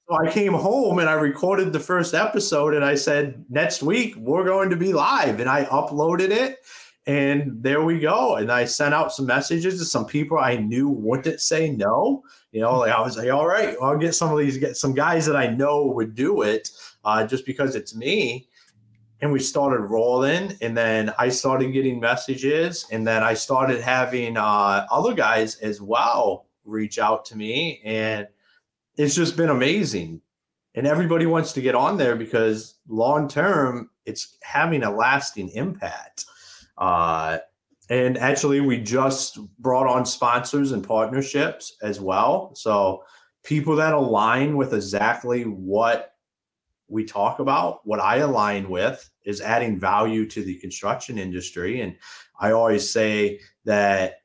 so 0.08 0.16
I 0.16 0.30
came 0.30 0.52
home 0.52 0.98
and 0.98 1.08
I 1.08 1.14
recorded 1.14 1.72
the 1.72 1.80
first 1.80 2.14
episode, 2.14 2.74
and 2.74 2.84
I 2.84 2.94
said, 2.94 3.44
"Next 3.48 3.82
week 3.82 4.14
we're 4.16 4.44
going 4.44 4.70
to 4.70 4.76
be 4.76 4.92
live," 4.92 5.40
and 5.40 5.48
I 5.48 5.64
uploaded 5.66 6.30
it. 6.30 6.58
And 7.06 7.62
there 7.62 7.82
we 7.82 7.98
go. 7.98 8.36
And 8.36 8.52
I 8.52 8.64
sent 8.64 8.94
out 8.94 9.12
some 9.12 9.26
messages 9.26 9.78
to 9.78 9.84
some 9.84 10.06
people 10.06 10.38
I 10.38 10.56
knew 10.56 10.88
wouldn't 10.88 11.40
say 11.40 11.70
no. 11.70 12.22
You 12.52 12.60
know, 12.60 12.78
like 12.78 12.92
I 12.92 13.00
was 13.00 13.16
like, 13.16 13.30
all 13.30 13.46
right, 13.46 13.76
I'll 13.82 13.98
get 13.98 14.14
some 14.14 14.30
of 14.30 14.38
these, 14.38 14.56
get 14.56 14.76
some 14.76 14.94
guys 14.94 15.26
that 15.26 15.34
I 15.34 15.48
know 15.48 15.86
would 15.86 16.14
do 16.14 16.42
it 16.42 16.70
uh, 17.04 17.26
just 17.26 17.44
because 17.44 17.74
it's 17.74 17.94
me. 17.94 18.48
And 19.20 19.32
we 19.32 19.40
started 19.40 19.80
rolling. 19.82 20.56
And 20.60 20.76
then 20.76 21.12
I 21.18 21.28
started 21.28 21.72
getting 21.72 21.98
messages. 21.98 22.86
And 22.92 23.04
then 23.06 23.24
I 23.24 23.34
started 23.34 23.80
having 23.80 24.36
uh, 24.36 24.86
other 24.90 25.14
guys 25.14 25.56
as 25.56 25.80
well 25.80 26.46
reach 26.64 27.00
out 27.00 27.24
to 27.26 27.36
me. 27.36 27.80
And 27.84 28.28
it's 28.96 29.14
just 29.16 29.36
been 29.36 29.50
amazing. 29.50 30.20
And 30.74 30.86
everybody 30.86 31.26
wants 31.26 31.52
to 31.54 31.60
get 31.60 31.74
on 31.74 31.98
there 31.98 32.14
because 32.14 32.76
long 32.88 33.28
term, 33.28 33.90
it's 34.06 34.38
having 34.42 34.84
a 34.84 34.90
lasting 34.90 35.48
impact. 35.50 36.26
Uh, 36.82 37.38
and 37.90 38.18
actually, 38.18 38.58
we 38.60 38.78
just 38.78 39.38
brought 39.60 39.86
on 39.86 40.04
sponsors 40.04 40.72
and 40.72 40.84
partnerships 40.84 41.76
as 41.80 42.00
well. 42.00 42.52
So, 42.56 43.04
people 43.44 43.76
that 43.76 43.94
align 43.94 44.56
with 44.56 44.74
exactly 44.74 45.44
what 45.44 46.14
we 46.88 47.04
talk 47.04 47.38
about, 47.38 47.86
what 47.86 48.00
I 48.00 48.16
align 48.16 48.68
with, 48.68 49.08
is 49.24 49.40
adding 49.40 49.78
value 49.78 50.28
to 50.30 50.42
the 50.42 50.58
construction 50.58 51.18
industry. 51.18 51.82
And 51.82 51.94
I 52.40 52.50
always 52.50 52.90
say 52.90 53.38
that 53.64 54.16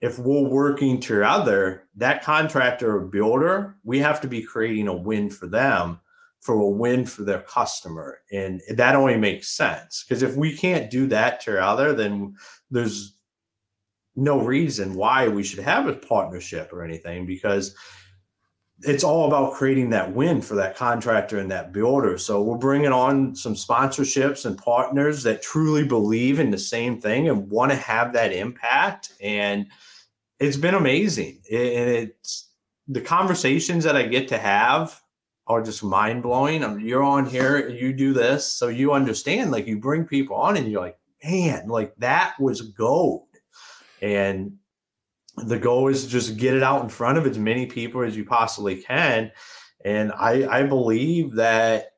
if 0.00 0.18
we're 0.18 0.48
working 0.48 0.98
together, 0.98 1.84
that 1.94 2.24
contractor 2.24 2.96
or 2.96 3.06
builder, 3.06 3.76
we 3.84 4.00
have 4.00 4.20
to 4.22 4.28
be 4.28 4.42
creating 4.42 4.88
a 4.88 4.96
win 4.96 5.30
for 5.30 5.46
them 5.46 6.00
for 6.44 6.56
a 6.56 6.68
win 6.68 7.06
for 7.06 7.24
their 7.24 7.40
customer. 7.40 8.18
And 8.30 8.60
that 8.74 8.94
only 8.94 9.16
makes 9.16 9.48
sense 9.48 10.04
because 10.06 10.22
if 10.22 10.36
we 10.36 10.54
can't 10.54 10.90
do 10.90 11.06
that 11.06 11.40
to 11.42 11.58
other, 11.58 11.94
then 11.94 12.34
there's 12.70 13.16
no 14.14 14.38
reason 14.38 14.94
why 14.94 15.26
we 15.26 15.42
should 15.42 15.60
have 15.60 15.88
a 15.88 15.94
partnership 15.94 16.70
or 16.70 16.84
anything 16.84 17.24
because 17.24 17.74
it's 18.82 19.04
all 19.04 19.26
about 19.26 19.54
creating 19.54 19.88
that 19.90 20.12
win 20.12 20.42
for 20.42 20.54
that 20.56 20.76
contractor 20.76 21.38
and 21.38 21.50
that 21.50 21.72
builder. 21.72 22.18
So 22.18 22.42
we're 22.42 22.58
bringing 22.58 22.92
on 22.92 23.34
some 23.34 23.54
sponsorships 23.54 24.44
and 24.44 24.58
partners 24.58 25.22
that 25.22 25.40
truly 25.40 25.86
believe 25.86 26.40
in 26.40 26.50
the 26.50 26.58
same 26.58 27.00
thing 27.00 27.30
and 27.30 27.48
want 27.48 27.70
to 27.72 27.78
have 27.78 28.12
that 28.12 28.34
impact. 28.34 29.14
And 29.22 29.68
it's 30.38 30.58
been 30.58 30.74
amazing. 30.74 31.40
And 31.50 31.88
it's 31.88 32.50
the 32.86 33.00
conversations 33.00 33.84
that 33.84 33.96
I 33.96 34.02
get 34.02 34.28
to 34.28 34.36
have 34.36 35.00
are 35.46 35.62
just 35.62 35.84
mind 35.84 36.22
blowing. 36.22 36.64
I 36.64 36.68
mean, 36.68 36.86
you're 36.86 37.02
on 37.02 37.26
here, 37.26 37.68
you 37.68 37.92
do 37.92 38.12
this, 38.12 38.46
so 38.46 38.68
you 38.68 38.92
understand. 38.92 39.50
Like 39.50 39.66
you 39.66 39.78
bring 39.78 40.04
people 40.04 40.36
on, 40.36 40.56
and 40.56 40.70
you're 40.70 40.80
like, 40.80 40.98
man, 41.22 41.68
like 41.68 41.94
that 41.96 42.34
was 42.40 42.60
gold. 42.62 43.28
And 44.00 44.54
the 45.36 45.58
goal 45.58 45.88
is 45.88 46.04
to 46.04 46.08
just 46.08 46.36
get 46.36 46.54
it 46.54 46.62
out 46.62 46.82
in 46.82 46.88
front 46.88 47.18
of 47.18 47.26
as 47.26 47.38
many 47.38 47.66
people 47.66 48.02
as 48.02 48.16
you 48.16 48.24
possibly 48.24 48.76
can. 48.76 49.32
And 49.84 50.12
I, 50.12 50.60
I 50.60 50.62
believe 50.62 51.32
that 51.34 51.88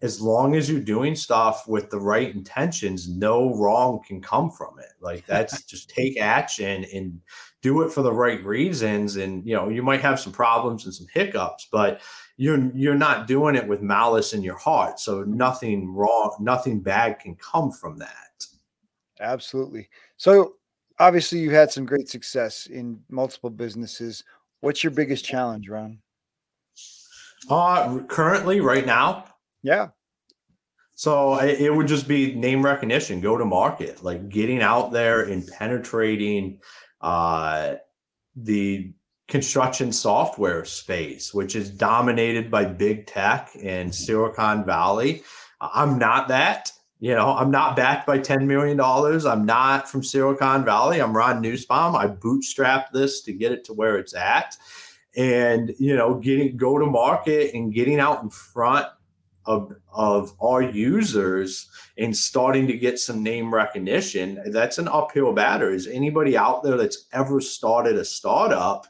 as 0.00 0.20
long 0.20 0.54
as 0.54 0.70
you're 0.70 0.80
doing 0.80 1.16
stuff 1.16 1.66
with 1.66 1.90
the 1.90 1.98
right 1.98 2.32
intentions, 2.32 3.08
no 3.08 3.54
wrong 3.56 4.00
can 4.06 4.20
come 4.20 4.50
from 4.50 4.78
it. 4.78 4.92
Like 5.00 5.26
that's 5.26 5.62
just 5.64 5.90
take 5.90 6.20
action 6.20 6.84
and 6.94 7.20
do 7.62 7.82
it 7.82 7.92
for 7.92 8.02
the 8.02 8.12
right 8.12 8.44
reasons. 8.44 9.16
And 9.16 9.44
you 9.46 9.54
know, 9.54 9.68
you 9.68 9.82
might 9.82 10.00
have 10.00 10.20
some 10.20 10.32
problems 10.32 10.84
and 10.84 10.94
some 10.94 11.08
hiccups, 11.12 11.68
but 11.72 12.00
you're 12.38 12.70
you're 12.72 12.94
not 12.94 13.26
doing 13.26 13.56
it 13.56 13.66
with 13.66 13.82
malice 13.82 14.32
in 14.32 14.42
your 14.42 14.56
heart. 14.56 14.98
So 15.00 15.24
nothing 15.24 15.92
wrong, 15.92 16.36
nothing 16.40 16.80
bad 16.80 17.18
can 17.18 17.34
come 17.34 17.70
from 17.72 17.98
that. 17.98 18.46
Absolutely. 19.20 19.88
So 20.16 20.54
obviously 21.00 21.40
you've 21.40 21.52
had 21.52 21.72
some 21.72 21.84
great 21.84 22.08
success 22.08 22.66
in 22.66 23.00
multiple 23.10 23.50
businesses. 23.50 24.22
What's 24.60 24.84
your 24.84 24.92
biggest 24.92 25.24
challenge, 25.24 25.68
Ron? 25.68 25.98
Uh 27.50 27.98
currently 28.04 28.60
right 28.60 28.86
now? 28.86 29.24
Yeah. 29.62 29.88
So 30.94 31.40
it 31.40 31.74
would 31.74 31.88
just 31.88 32.06
be 32.06 32.34
name 32.34 32.64
recognition, 32.64 33.20
go 33.20 33.36
to 33.36 33.44
market, 33.44 34.02
like 34.04 34.28
getting 34.28 34.62
out 34.62 34.92
there 34.92 35.22
and 35.22 35.46
penetrating 35.46 36.60
uh 37.00 37.74
the 38.36 38.92
construction 39.28 39.92
software 39.92 40.64
space, 40.64 41.34
which 41.34 41.54
is 41.54 41.70
dominated 41.70 42.50
by 42.50 42.64
big 42.64 43.06
tech 43.06 43.50
and 43.62 43.90
mm-hmm. 43.90 44.04
Silicon 44.04 44.64
Valley. 44.64 45.22
I'm 45.60 45.98
not 45.98 46.28
that. 46.28 46.72
You 47.00 47.14
know, 47.14 47.36
I'm 47.36 47.52
not 47.52 47.76
backed 47.76 48.06
by 48.08 48.18
$10 48.18 48.46
million. 48.46 48.80
I'm 48.80 49.46
not 49.46 49.88
from 49.88 50.02
Silicon 50.02 50.64
Valley. 50.64 51.00
I'm 51.00 51.16
Ron 51.16 51.40
Nussbaum. 51.40 51.94
I 51.94 52.08
bootstrapped 52.08 52.90
this 52.92 53.22
to 53.22 53.32
get 53.32 53.52
it 53.52 53.64
to 53.66 53.72
where 53.72 53.98
it's 53.98 54.14
at. 54.14 54.56
And, 55.16 55.74
you 55.78 55.94
know, 55.94 56.14
getting 56.14 56.56
go 56.56 56.78
to 56.78 56.86
market 56.86 57.54
and 57.54 57.72
getting 57.72 58.00
out 58.00 58.22
in 58.22 58.30
front 58.30 58.86
of, 59.46 59.74
of 59.92 60.34
our 60.40 60.60
users 60.60 61.68
and 61.96 62.16
starting 62.16 62.66
to 62.66 62.76
get 62.76 62.98
some 62.98 63.22
name 63.22 63.54
recognition, 63.54 64.42
that's 64.46 64.78
an 64.78 64.88
uphill 64.88 65.32
battle. 65.32 65.68
Is 65.68 65.86
anybody 65.86 66.36
out 66.36 66.64
there 66.64 66.76
that's 66.76 67.06
ever 67.12 67.40
started 67.40 67.96
a 67.96 68.04
startup 68.04 68.88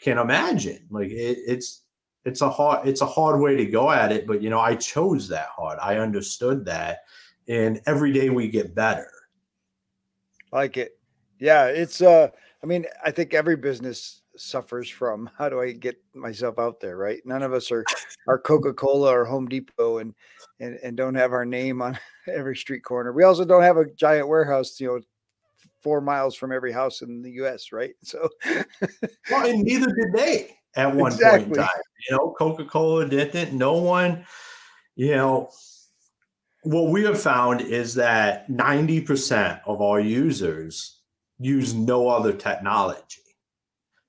can 0.00 0.18
imagine. 0.18 0.86
Like 0.90 1.10
it, 1.10 1.38
it's 1.46 1.82
it's 2.24 2.40
a 2.40 2.50
hard 2.50 2.86
it's 2.86 3.00
a 3.00 3.06
hard 3.06 3.40
way 3.40 3.56
to 3.56 3.66
go 3.66 3.90
at 3.90 4.12
it, 4.12 4.26
but 4.26 4.42
you 4.42 4.50
know, 4.50 4.60
I 4.60 4.74
chose 4.74 5.28
that 5.28 5.48
hard. 5.48 5.78
I 5.80 5.96
understood 5.96 6.64
that, 6.66 7.00
and 7.48 7.80
every 7.86 8.12
day 8.12 8.30
we 8.30 8.48
get 8.48 8.74
better. 8.74 9.10
Like 10.52 10.76
it, 10.76 10.98
yeah. 11.38 11.66
It's 11.66 12.00
uh, 12.00 12.28
I 12.62 12.66
mean, 12.66 12.86
I 13.04 13.10
think 13.10 13.34
every 13.34 13.56
business 13.56 14.22
suffers 14.36 14.88
from 14.88 15.28
how 15.38 15.48
do 15.48 15.60
I 15.60 15.72
get 15.72 15.96
myself 16.14 16.58
out 16.58 16.80
there, 16.80 16.96
right? 16.96 17.20
None 17.24 17.42
of 17.42 17.52
us 17.52 17.70
are 17.70 17.84
are 18.26 18.38
Coca 18.38 18.72
Cola 18.72 19.10
or 19.10 19.24
Home 19.24 19.48
Depot, 19.48 19.98
and 19.98 20.14
and 20.60 20.78
and 20.82 20.96
don't 20.96 21.14
have 21.14 21.32
our 21.32 21.44
name 21.44 21.82
on 21.82 21.98
every 22.28 22.56
street 22.56 22.84
corner. 22.84 23.12
We 23.12 23.24
also 23.24 23.44
don't 23.44 23.62
have 23.62 23.76
a 23.76 23.90
giant 23.92 24.28
warehouse, 24.28 24.80
you 24.80 24.88
know, 24.88 25.00
four 25.82 26.00
miles 26.00 26.34
from 26.36 26.52
every 26.52 26.72
house 26.72 27.02
in 27.02 27.22
the 27.22 27.32
U.S. 27.32 27.72
Right? 27.72 27.94
So, 28.04 28.28
well, 29.30 29.46
and 29.46 29.62
neither 29.62 29.86
did 29.86 30.12
they. 30.12 30.56
at 30.76 30.94
one 30.94 31.12
exactly. 31.12 31.44
point 31.44 31.56
in 31.56 31.62
time. 31.62 31.82
You 32.08 32.16
know, 32.16 32.34
Coca 32.38 32.64
Cola 32.64 33.08
didn't. 33.08 33.56
No 33.56 33.74
one, 33.74 34.24
you 34.96 35.14
know, 35.14 35.50
what 36.62 36.90
we 36.90 37.04
have 37.04 37.20
found 37.20 37.60
is 37.60 37.94
that 37.94 38.48
90% 38.50 39.60
of 39.66 39.80
our 39.80 40.00
users 40.00 41.00
use 41.38 41.74
no 41.74 42.08
other 42.08 42.32
technology. 42.32 43.20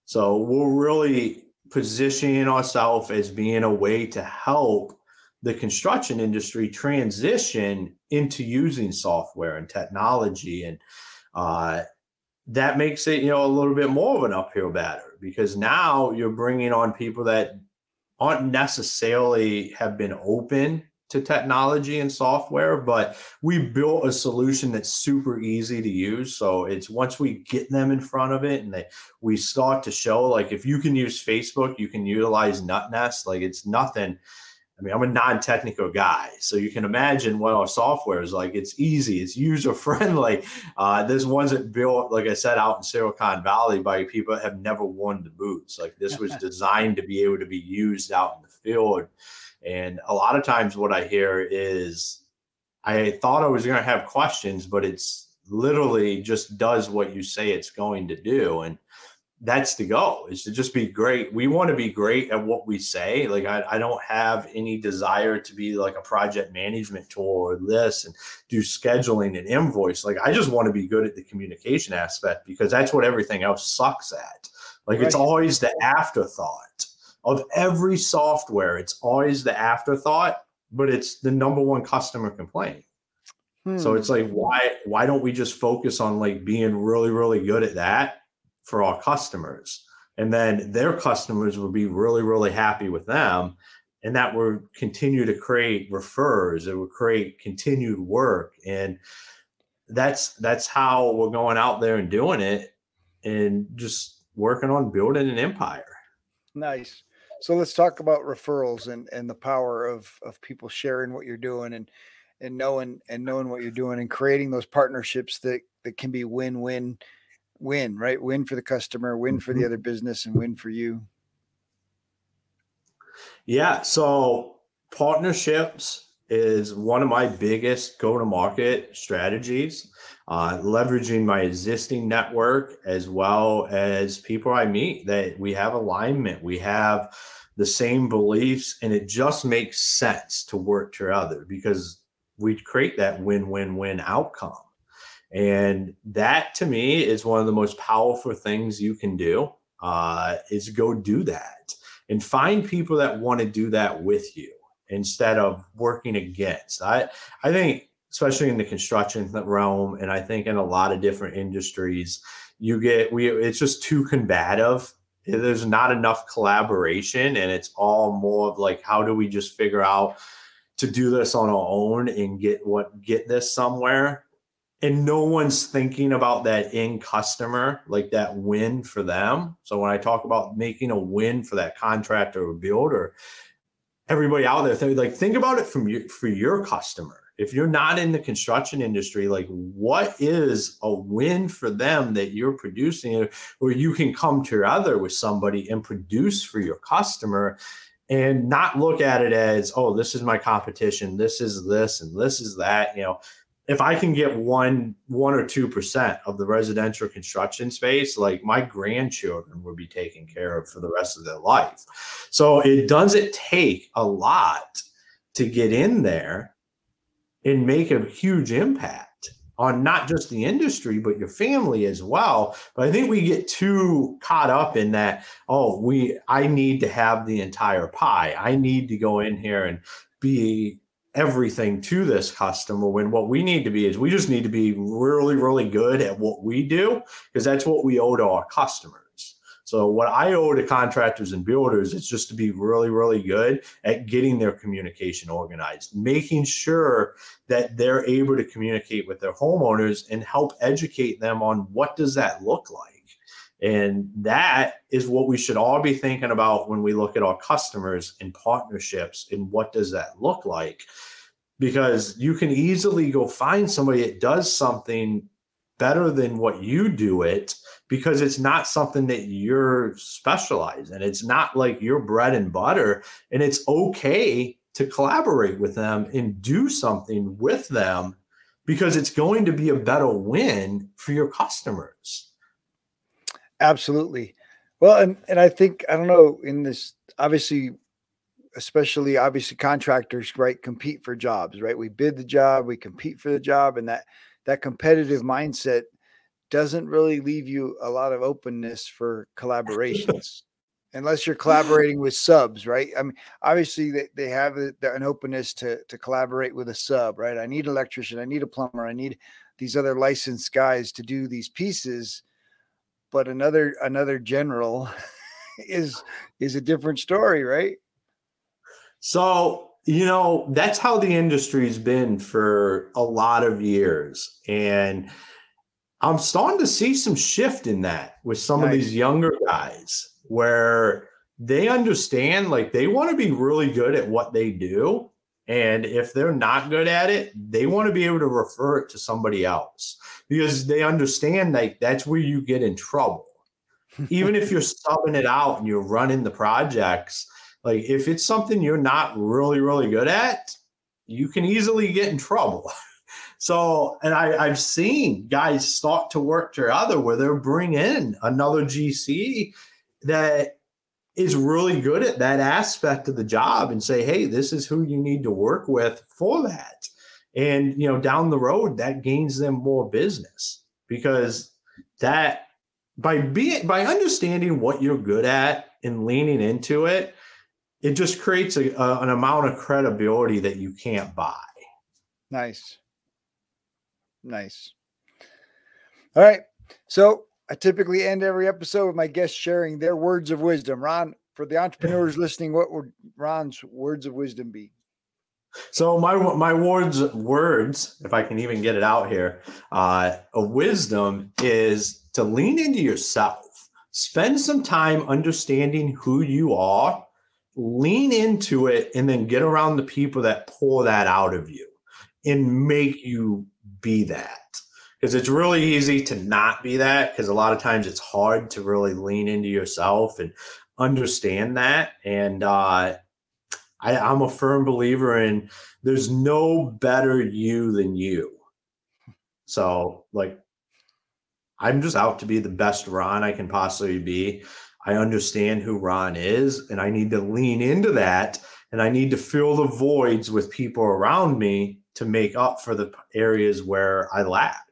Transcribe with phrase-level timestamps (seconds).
[0.06, 5.00] So we're really positioning ourselves as being a way to help
[5.42, 10.78] the construction industry transition into using software and technology and
[11.34, 11.84] uh,
[12.48, 16.12] that makes it you know a little bit more of an uphill battle because now
[16.12, 17.60] you're bringing on people that
[18.20, 24.94] aren't necessarily have been open to technology and software, but we built a solution that's
[24.94, 26.38] super easy to use.
[26.38, 28.86] So it's once we get them in front of it and they
[29.20, 33.28] we start to show like if you can use Facebook, you can utilize NuttNest.
[33.28, 34.18] Like it's nothing.
[34.82, 38.56] I mean, I'm a non-technical guy, so you can imagine what our software is like.
[38.56, 40.44] It's easy, it's user-friendly.
[40.78, 44.44] Uh, there's ones that built, like I said, out in Silicon Valley by people that
[44.44, 45.78] have never worn the boots.
[45.78, 49.08] Like this was designed to be able to be used out in the field.
[49.64, 52.22] And a lot of times, what I hear is,
[52.84, 57.22] I thought I was going to have questions, but it's literally just does what you
[57.22, 58.62] say it's going to do.
[58.62, 58.78] And
[59.44, 61.34] that's the goal is to just be great.
[61.34, 63.28] We want to be great at what we say.
[63.28, 67.58] Like I, I, don't have any desire to be like a project management tool or
[67.60, 68.16] this and
[68.50, 70.06] do scheduling and invoice.
[70.06, 73.42] Like I just want to be good at the communication aspect because that's what everything
[73.42, 74.48] else sucks at.
[74.86, 75.08] Like right.
[75.08, 76.86] it's always the afterthought
[77.24, 78.78] of every software.
[78.78, 80.38] It's always the afterthought,
[80.72, 82.86] but it's the number one customer complaint.
[83.66, 83.80] Hmm.
[83.80, 87.64] So it's like why why don't we just focus on like being really really good
[87.64, 88.21] at that
[88.72, 89.86] for our customers.
[90.18, 93.58] And then their customers will be really, really happy with them.
[94.04, 98.54] And that will continue to create refers, it will create continued work.
[98.66, 98.98] And
[99.90, 102.74] that's that's how we're going out there and doing it
[103.26, 105.84] and just working on building an empire.
[106.56, 107.04] Nice.
[107.42, 111.38] So let's talk about referrals and, and the power of of people sharing what you're
[111.38, 111.92] doing and
[112.40, 116.24] and knowing and knowing what you're doing and creating those partnerships that that can be
[116.24, 116.98] win-win
[117.62, 118.22] win, right?
[118.22, 119.68] Win for the customer, win for the mm-hmm.
[119.68, 121.02] other business, and win for you.
[123.46, 123.82] Yeah.
[123.82, 124.58] So
[124.96, 129.92] partnerships is one of my biggest go to market strategies,
[130.30, 136.42] uh, leveraging my existing network as well as people I meet that we have alignment,
[136.42, 137.14] we have
[137.58, 142.00] the same beliefs, and it just makes sense to work together because
[142.38, 144.54] we create that win win win outcome.
[145.34, 150.38] And that to me is one of the most powerful things you can do uh,
[150.50, 151.74] is go do that
[152.10, 154.52] and find people that want to do that with you
[154.90, 156.82] instead of working against.
[156.82, 157.10] I,
[157.44, 161.38] I think, especially in the construction realm, and I think in a lot of different
[161.38, 162.22] industries,
[162.60, 164.94] you get, we, it's just too combative.
[165.26, 169.82] There's not enough collaboration and it's all more of like, how do we just figure
[169.82, 170.18] out
[170.78, 174.26] to do this on our own and get what, get this somewhere
[174.82, 179.58] and no one's thinking about that end customer, like that win for them.
[179.64, 183.14] So when I talk about making a win for that contractor or builder,
[184.10, 187.18] everybody out there, think, like think about it from your for your customer.
[187.38, 192.34] If you're not in the construction industry, like what is a win for them that
[192.34, 193.28] you're producing,
[193.60, 197.58] or you can come together with somebody and produce for your customer,
[198.10, 202.20] and not look at it as, oh, this is my competition, this is this, and
[202.20, 202.96] this is that.
[202.96, 203.22] You know,
[203.72, 208.44] if I can get one one or two percent of the residential construction space, like
[208.44, 211.86] my grandchildren would be taken care of for the rest of their life.
[212.32, 214.84] So it doesn't take a lot
[215.36, 216.54] to get in there
[217.46, 222.56] and make a huge impact on not just the industry but your family as well
[222.76, 226.88] but i think we get too caught up in that oh we i need to
[226.88, 229.80] have the entire pie i need to go in here and
[230.20, 230.80] be
[231.16, 234.50] everything to this customer when what we need to be is we just need to
[234.50, 238.46] be really really good at what we do because that's what we owe to our
[238.46, 238.98] customers.
[239.66, 243.64] So what i owe to contractors and builders is just to be really really good
[243.84, 247.16] at getting their communication organized making sure
[247.48, 252.14] that they're able to communicate with their homeowners and help educate them on what does
[252.16, 252.91] that look like
[253.62, 257.38] and that is what we should all be thinking about when we look at our
[257.38, 260.84] customers and partnerships and what does that look like?
[261.60, 265.30] Because you can easily go find somebody that does something
[265.78, 267.56] better than what you do it
[267.88, 271.02] because it's not something that you're specialized in.
[271.02, 273.04] It's not like your bread and butter.
[273.32, 278.16] And it's okay to collaborate with them and do something with them
[278.66, 282.31] because it's going to be a better win for your customers.
[283.62, 284.36] Absolutely.
[284.80, 287.72] Well, and and I think I don't know in this obviously
[288.58, 291.78] especially obviously contractors right compete for jobs right?
[291.78, 294.06] We bid the job we compete for the job and that
[294.46, 295.84] that competitive mindset
[296.50, 300.42] doesn't really leave you a lot of openness for collaborations
[300.94, 302.90] unless you're collaborating with subs right?
[302.98, 307.20] I mean obviously they, they have a, an openness to to collaborate with a sub
[307.20, 307.38] right?
[307.38, 309.20] I need an electrician i need a plumber i need
[309.60, 312.24] these other licensed guys to do these pieces
[313.12, 314.90] but another another general
[315.58, 316.04] is
[316.40, 317.78] is a different story right
[319.02, 324.40] so, you know, that's how the industry's been for a lot of years.
[324.48, 325.10] And
[326.02, 328.68] I'm starting to see some shift in that with some nice.
[328.68, 334.08] of these younger guys where they understand like they want to be really good at
[334.08, 335.10] what they do.
[335.48, 338.90] And if they're not good at it, they want to be able to refer it
[338.90, 339.98] to somebody else
[340.32, 343.26] because they understand like that's where you get in trouble.
[344.10, 347.30] Even if you're subbing it out and you're running the projects,
[347.66, 350.56] like if it's something you're not really, really good at,
[351.06, 352.72] you can easily get in trouble.
[353.40, 358.64] so, and I, I've seen guys start to work together where they're bring in another
[358.64, 359.54] GC
[360.04, 360.60] that
[361.18, 364.84] is really good at that aspect of the job and say, hey, this is who
[364.84, 366.88] you need to work with for that.
[367.36, 371.52] And you know, down the road, that gains them more business because
[372.00, 372.48] that
[372.98, 377.16] by being by understanding what you're good at and leaning into it,
[377.82, 381.36] it just creates a, a, an amount of credibility that you can't buy.
[382.30, 382.78] Nice.
[384.24, 384.74] Nice.
[386.16, 386.42] All right.
[386.88, 390.84] So I typically end every episode with my guests sharing their words of wisdom.
[390.84, 394.72] Ron, for the entrepreneurs listening, what would Ron's words of wisdom be?
[395.72, 400.42] So my my words words, if I can even get it out here, uh, a
[400.42, 403.70] wisdom is to lean into yourself.
[403.92, 407.06] Spend some time understanding who you are
[407.56, 411.68] lean into it and then get around the people that pull that out of you
[412.26, 413.46] and make you
[413.82, 414.40] be that
[415.00, 418.50] because it's really easy to not be that because a lot of times it's hard
[418.50, 420.32] to really lean into yourself and
[420.78, 422.96] understand that and uh,
[423.82, 425.50] I, i'm a firm believer in
[425.84, 428.38] there's no better you than you
[429.46, 430.40] so like
[431.60, 434.44] i'm just out to be the best ron i can possibly be
[434.86, 438.40] I understand who Ron is, and I need to lean into that.
[438.72, 442.74] And I need to fill the voids with people around me to make up for
[442.74, 444.71] the areas where I lack.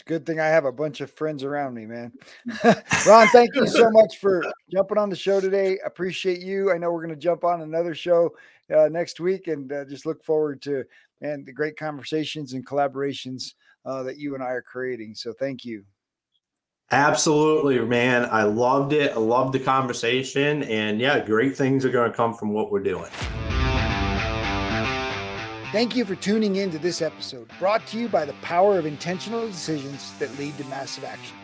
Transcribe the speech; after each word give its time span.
It's 0.00 0.08
a 0.08 0.14
good 0.14 0.24
thing 0.24 0.40
I 0.40 0.46
have 0.46 0.64
a 0.64 0.72
bunch 0.72 1.02
of 1.02 1.10
friends 1.10 1.44
around 1.44 1.74
me, 1.74 1.84
man. 1.84 2.10
Ron, 3.06 3.28
thank 3.28 3.54
you 3.54 3.66
so 3.66 3.90
much 3.90 4.16
for 4.20 4.42
jumping 4.72 4.96
on 4.96 5.10
the 5.10 5.16
show 5.16 5.42
today. 5.42 5.78
Appreciate 5.84 6.40
you. 6.40 6.72
I 6.72 6.78
know 6.78 6.90
we're 6.90 7.04
going 7.04 7.14
to 7.14 7.20
jump 7.20 7.44
on 7.44 7.60
another 7.60 7.94
show 7.94 8.30
uh, 8.74 8.88
next 8.88 9.20
week, 9.20 9.46
and 9.48 9.70
uh, 9.70 9.84
just 9.84 10.06
look 10.06 10.24
forward 10.24 10.62
to 10.62 10.84
and 11.20 11.44
the 11.44 11.52
great 11.52 11.76
conversations 11.76 12.54
and 12.54 12.66
collaborations 12.66 13.52
uh, 13.84 14.02
that 14.04 14.16
you 14.16 14.34
and 14.34 14.42
I 14.42 14.52
are 14.52 14.62
creating. 14.62 15.14
So, 15.14 15.34
thank 15.34 15.66
you. 15.66 15.84
Absolutely, 16.90 17.78
man. 17.80 18.26
I 18.32 18.44
loved 18.44 18.94
it. 18.94 19.12
I 19.12 19.18
loved 19.18 19.52
the 19.52 19.60
conversation. 19.60 20.62
And 20.62 20.98
yeah, 20.98 21.22
great 21.22 21.58
things 21.58 21.84
are 21.84 21.90
going 21.90 22.10
to 22.10 22.16
come 22.16 22.32
from 22.32 22.54
what 22.54 22.72
we're 22.72 22.82
doing. 22.82 23.10
Thank 25.72 25.94
you 25.94 26.04
for 26.04 26.16
tuning 26.16 26.56
in 26.56 26.72
to 26.72 26.78
this 26.80 27.00
episode, 27.00 27.48
brought 27.60 27.86
to 27.86 27.96
you 27.96 28.08
by 28.08 28.24
the 28.24 28.32
power 28.42 28.76
of 28.76 28.86
intentional 28.86 29.46
decisions 29.46 30.18
that 30.18 30.36
lead 30.36 30.58
to 30.58 30.64
massive 30.64 31.04
action. 31.04 31.36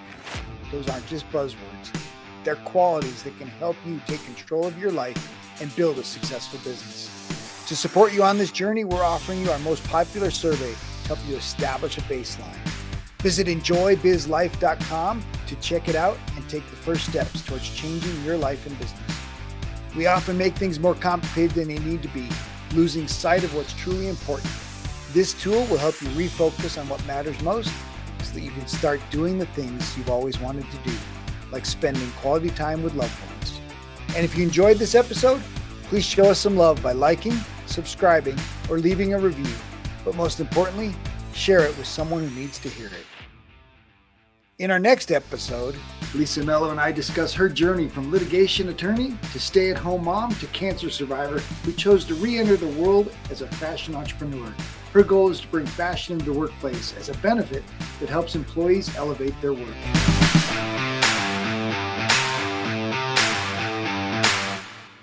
Those 0.72 0.88
aren't 0.88 1.06
just 1.06 1.30
buzzwords, 1.30 1.96
they're 2.42 2.56
qualities 2.56 3.22
that 3.22 3.38
can 3.38 3.46
help 3.46 3.76
you 3.86 4.00
take 4.08 4.24
control 4.24 4.66
of 4.66 4.76
your 4.80 4.90
life 4.90 5.62
and 5.62 5.74
build 5.76 5.98
a 5.98 6.02
successful 6.02 6.58
business. 6.64 7.08
To 7.68 7.76
support 7.76 8.12
you 8.12 8.24
on 8.24 8.36
this 8.36 8.50
journey, 8.50 8.82
we're 8.82 9.04
offering 9.04 9.42
you 9.42 9.50
our 9.52 9.60
most 9.60 9.84
popular 9.84 10.32
survey 10.32 10.74
to 10.74 11.06
help 11.06 11.20
you 11.28 11.36
establish 11.36 11.96
a 11.96 12.00
baseline. 12.02 12.58
Visit 13.20 13.46
enjoybizlife.com 13.46 15.24
to 15.46 15.56
check 15.60 15.88
it 15.88 15.94
out 15.94 16.18
and 16.34 16.48
take 16.50 16.68
the 16.70 16.76
first 16.76 17.08
steps 17.08 17.46
towards 17.46 17.72
changing 17.72 18.24
your 18.24 18.38
life 18.38 18.66
and 18.66 18.76
business. 18.80 19.20
We 19.94 20.06
often 20.06 20.36
make 20.36 20.56
things 20.56 20.80
more 20.80 20.96
complicated 20.96 21.52
than 21.52 21.68
they 21.68 21.78
need 21.78 22.02
to 22.02 22.08
be, 22.08 22.28
losing 22.72 23.08
sight 23.08 23.44
of 23.44 23.54
what's 23.54 23.72
truly 23.74 24.08
important. 24.08 24.50
This 25.12 25.34
tool 25.34 25.64
will 25.66 25.78
help 25.78 26.00
you 26.02 26.08
refocus 26.08 26.80
on 26.80 26.88
what 26.88 27.04
matters 27.06 27.40
most 27.42 27.72
so 28.22 28.34
that 28.34 28.40
you 28.40 28.50
can 28.50 28.66
start 28.66 29.00
doing 29.10 29.38
the 29.38 29.46
things 29.46 29.96
you've 29.96 30.10
always 30.10 30.38
wanted 30.40 30.70
to 30.70 30.76
do, 30.78 30.96
like 31.52 31.64
spending 31.64 32.10
quality 32.12 32.50
time 32.50 32.82
with 32.82 32.94
loved 32.94 33.18
ones. 33.28 33.60
And 34.16 34.24
if 34.24 34.36
you 34.36 34.44
enjoyed 34.44 34.78
this 34.78 34.94
episode, 34.94 35.40
please 35.84 36.04
show 36.04 36.30
us 36.30 36.38
some 36.38 36.56
love 36.56 36.82
by 36.82 36.92
liking, 36.92 37.34
subscribing, 37.66 38.38
or 38.68 38.78
leaving 38.78 39.14
a 39.14 39.18
review. 39.18 39.52
But 40.04 40.16
most 40.16 40.40
importantly, 40.40 40.94
share 41.34 41.60
it 41.60 41.76
with 41.78 41.86
someone 41.86 42.26
who 42.26 42.34
needs 42.34 42.58
to 42.60 42.68
hear 42.68 42.88
it. 42.88 43.15
In 44.58 44.70
our 44.70 44.78
next 44.78 45.12
episode, 45.12 45.76
Lisa 46.14 46.42
Mello 46.42 46.70
and 46.70 46.80
I 46.80 46.90
discuss 46.90 47.34
her 47.34 47.46
journey 47.46 47.88
from 47.88 48.10
litigation 48.10 48.70
attorney 48.70 49.14
to 49.32 49.38
stay 49.38 49.70
at 49.70 49.76
home 49.76 50.04
mom 50.04 50.34
to 50.36 50.46
cancer 50.46 50.88
survivor 50.88 51.40
who 51.40 51.72
chose 51.72 52.06
to 52.06 52.14
re 52.14 52.38
enter 52.38 52.56
the 52.56 52.66
world 52.80 53.14
as 53.28 53.42
a 53.42 53.48
fashion 53.48 53.94
entrepreneur. 53.94 54.50
Her 54.94 55.02
goal 55.02 55.28
is 55.30 55.40
to 55.40 55.48
bring 55.48 55.66
fashion 55.66 56.14
into 56.14 56.32
the 56.32 56.38
workplace 56.38 56.94
as 56.96 57.10
a 57.10 57.18
benefit 57.18 57.64
that 58.00 58.08
helps 58.08 58.34
employees 58.34 58.96
elevate 58.96 59.38
their 59.42 59.52
work. 59.52 59.76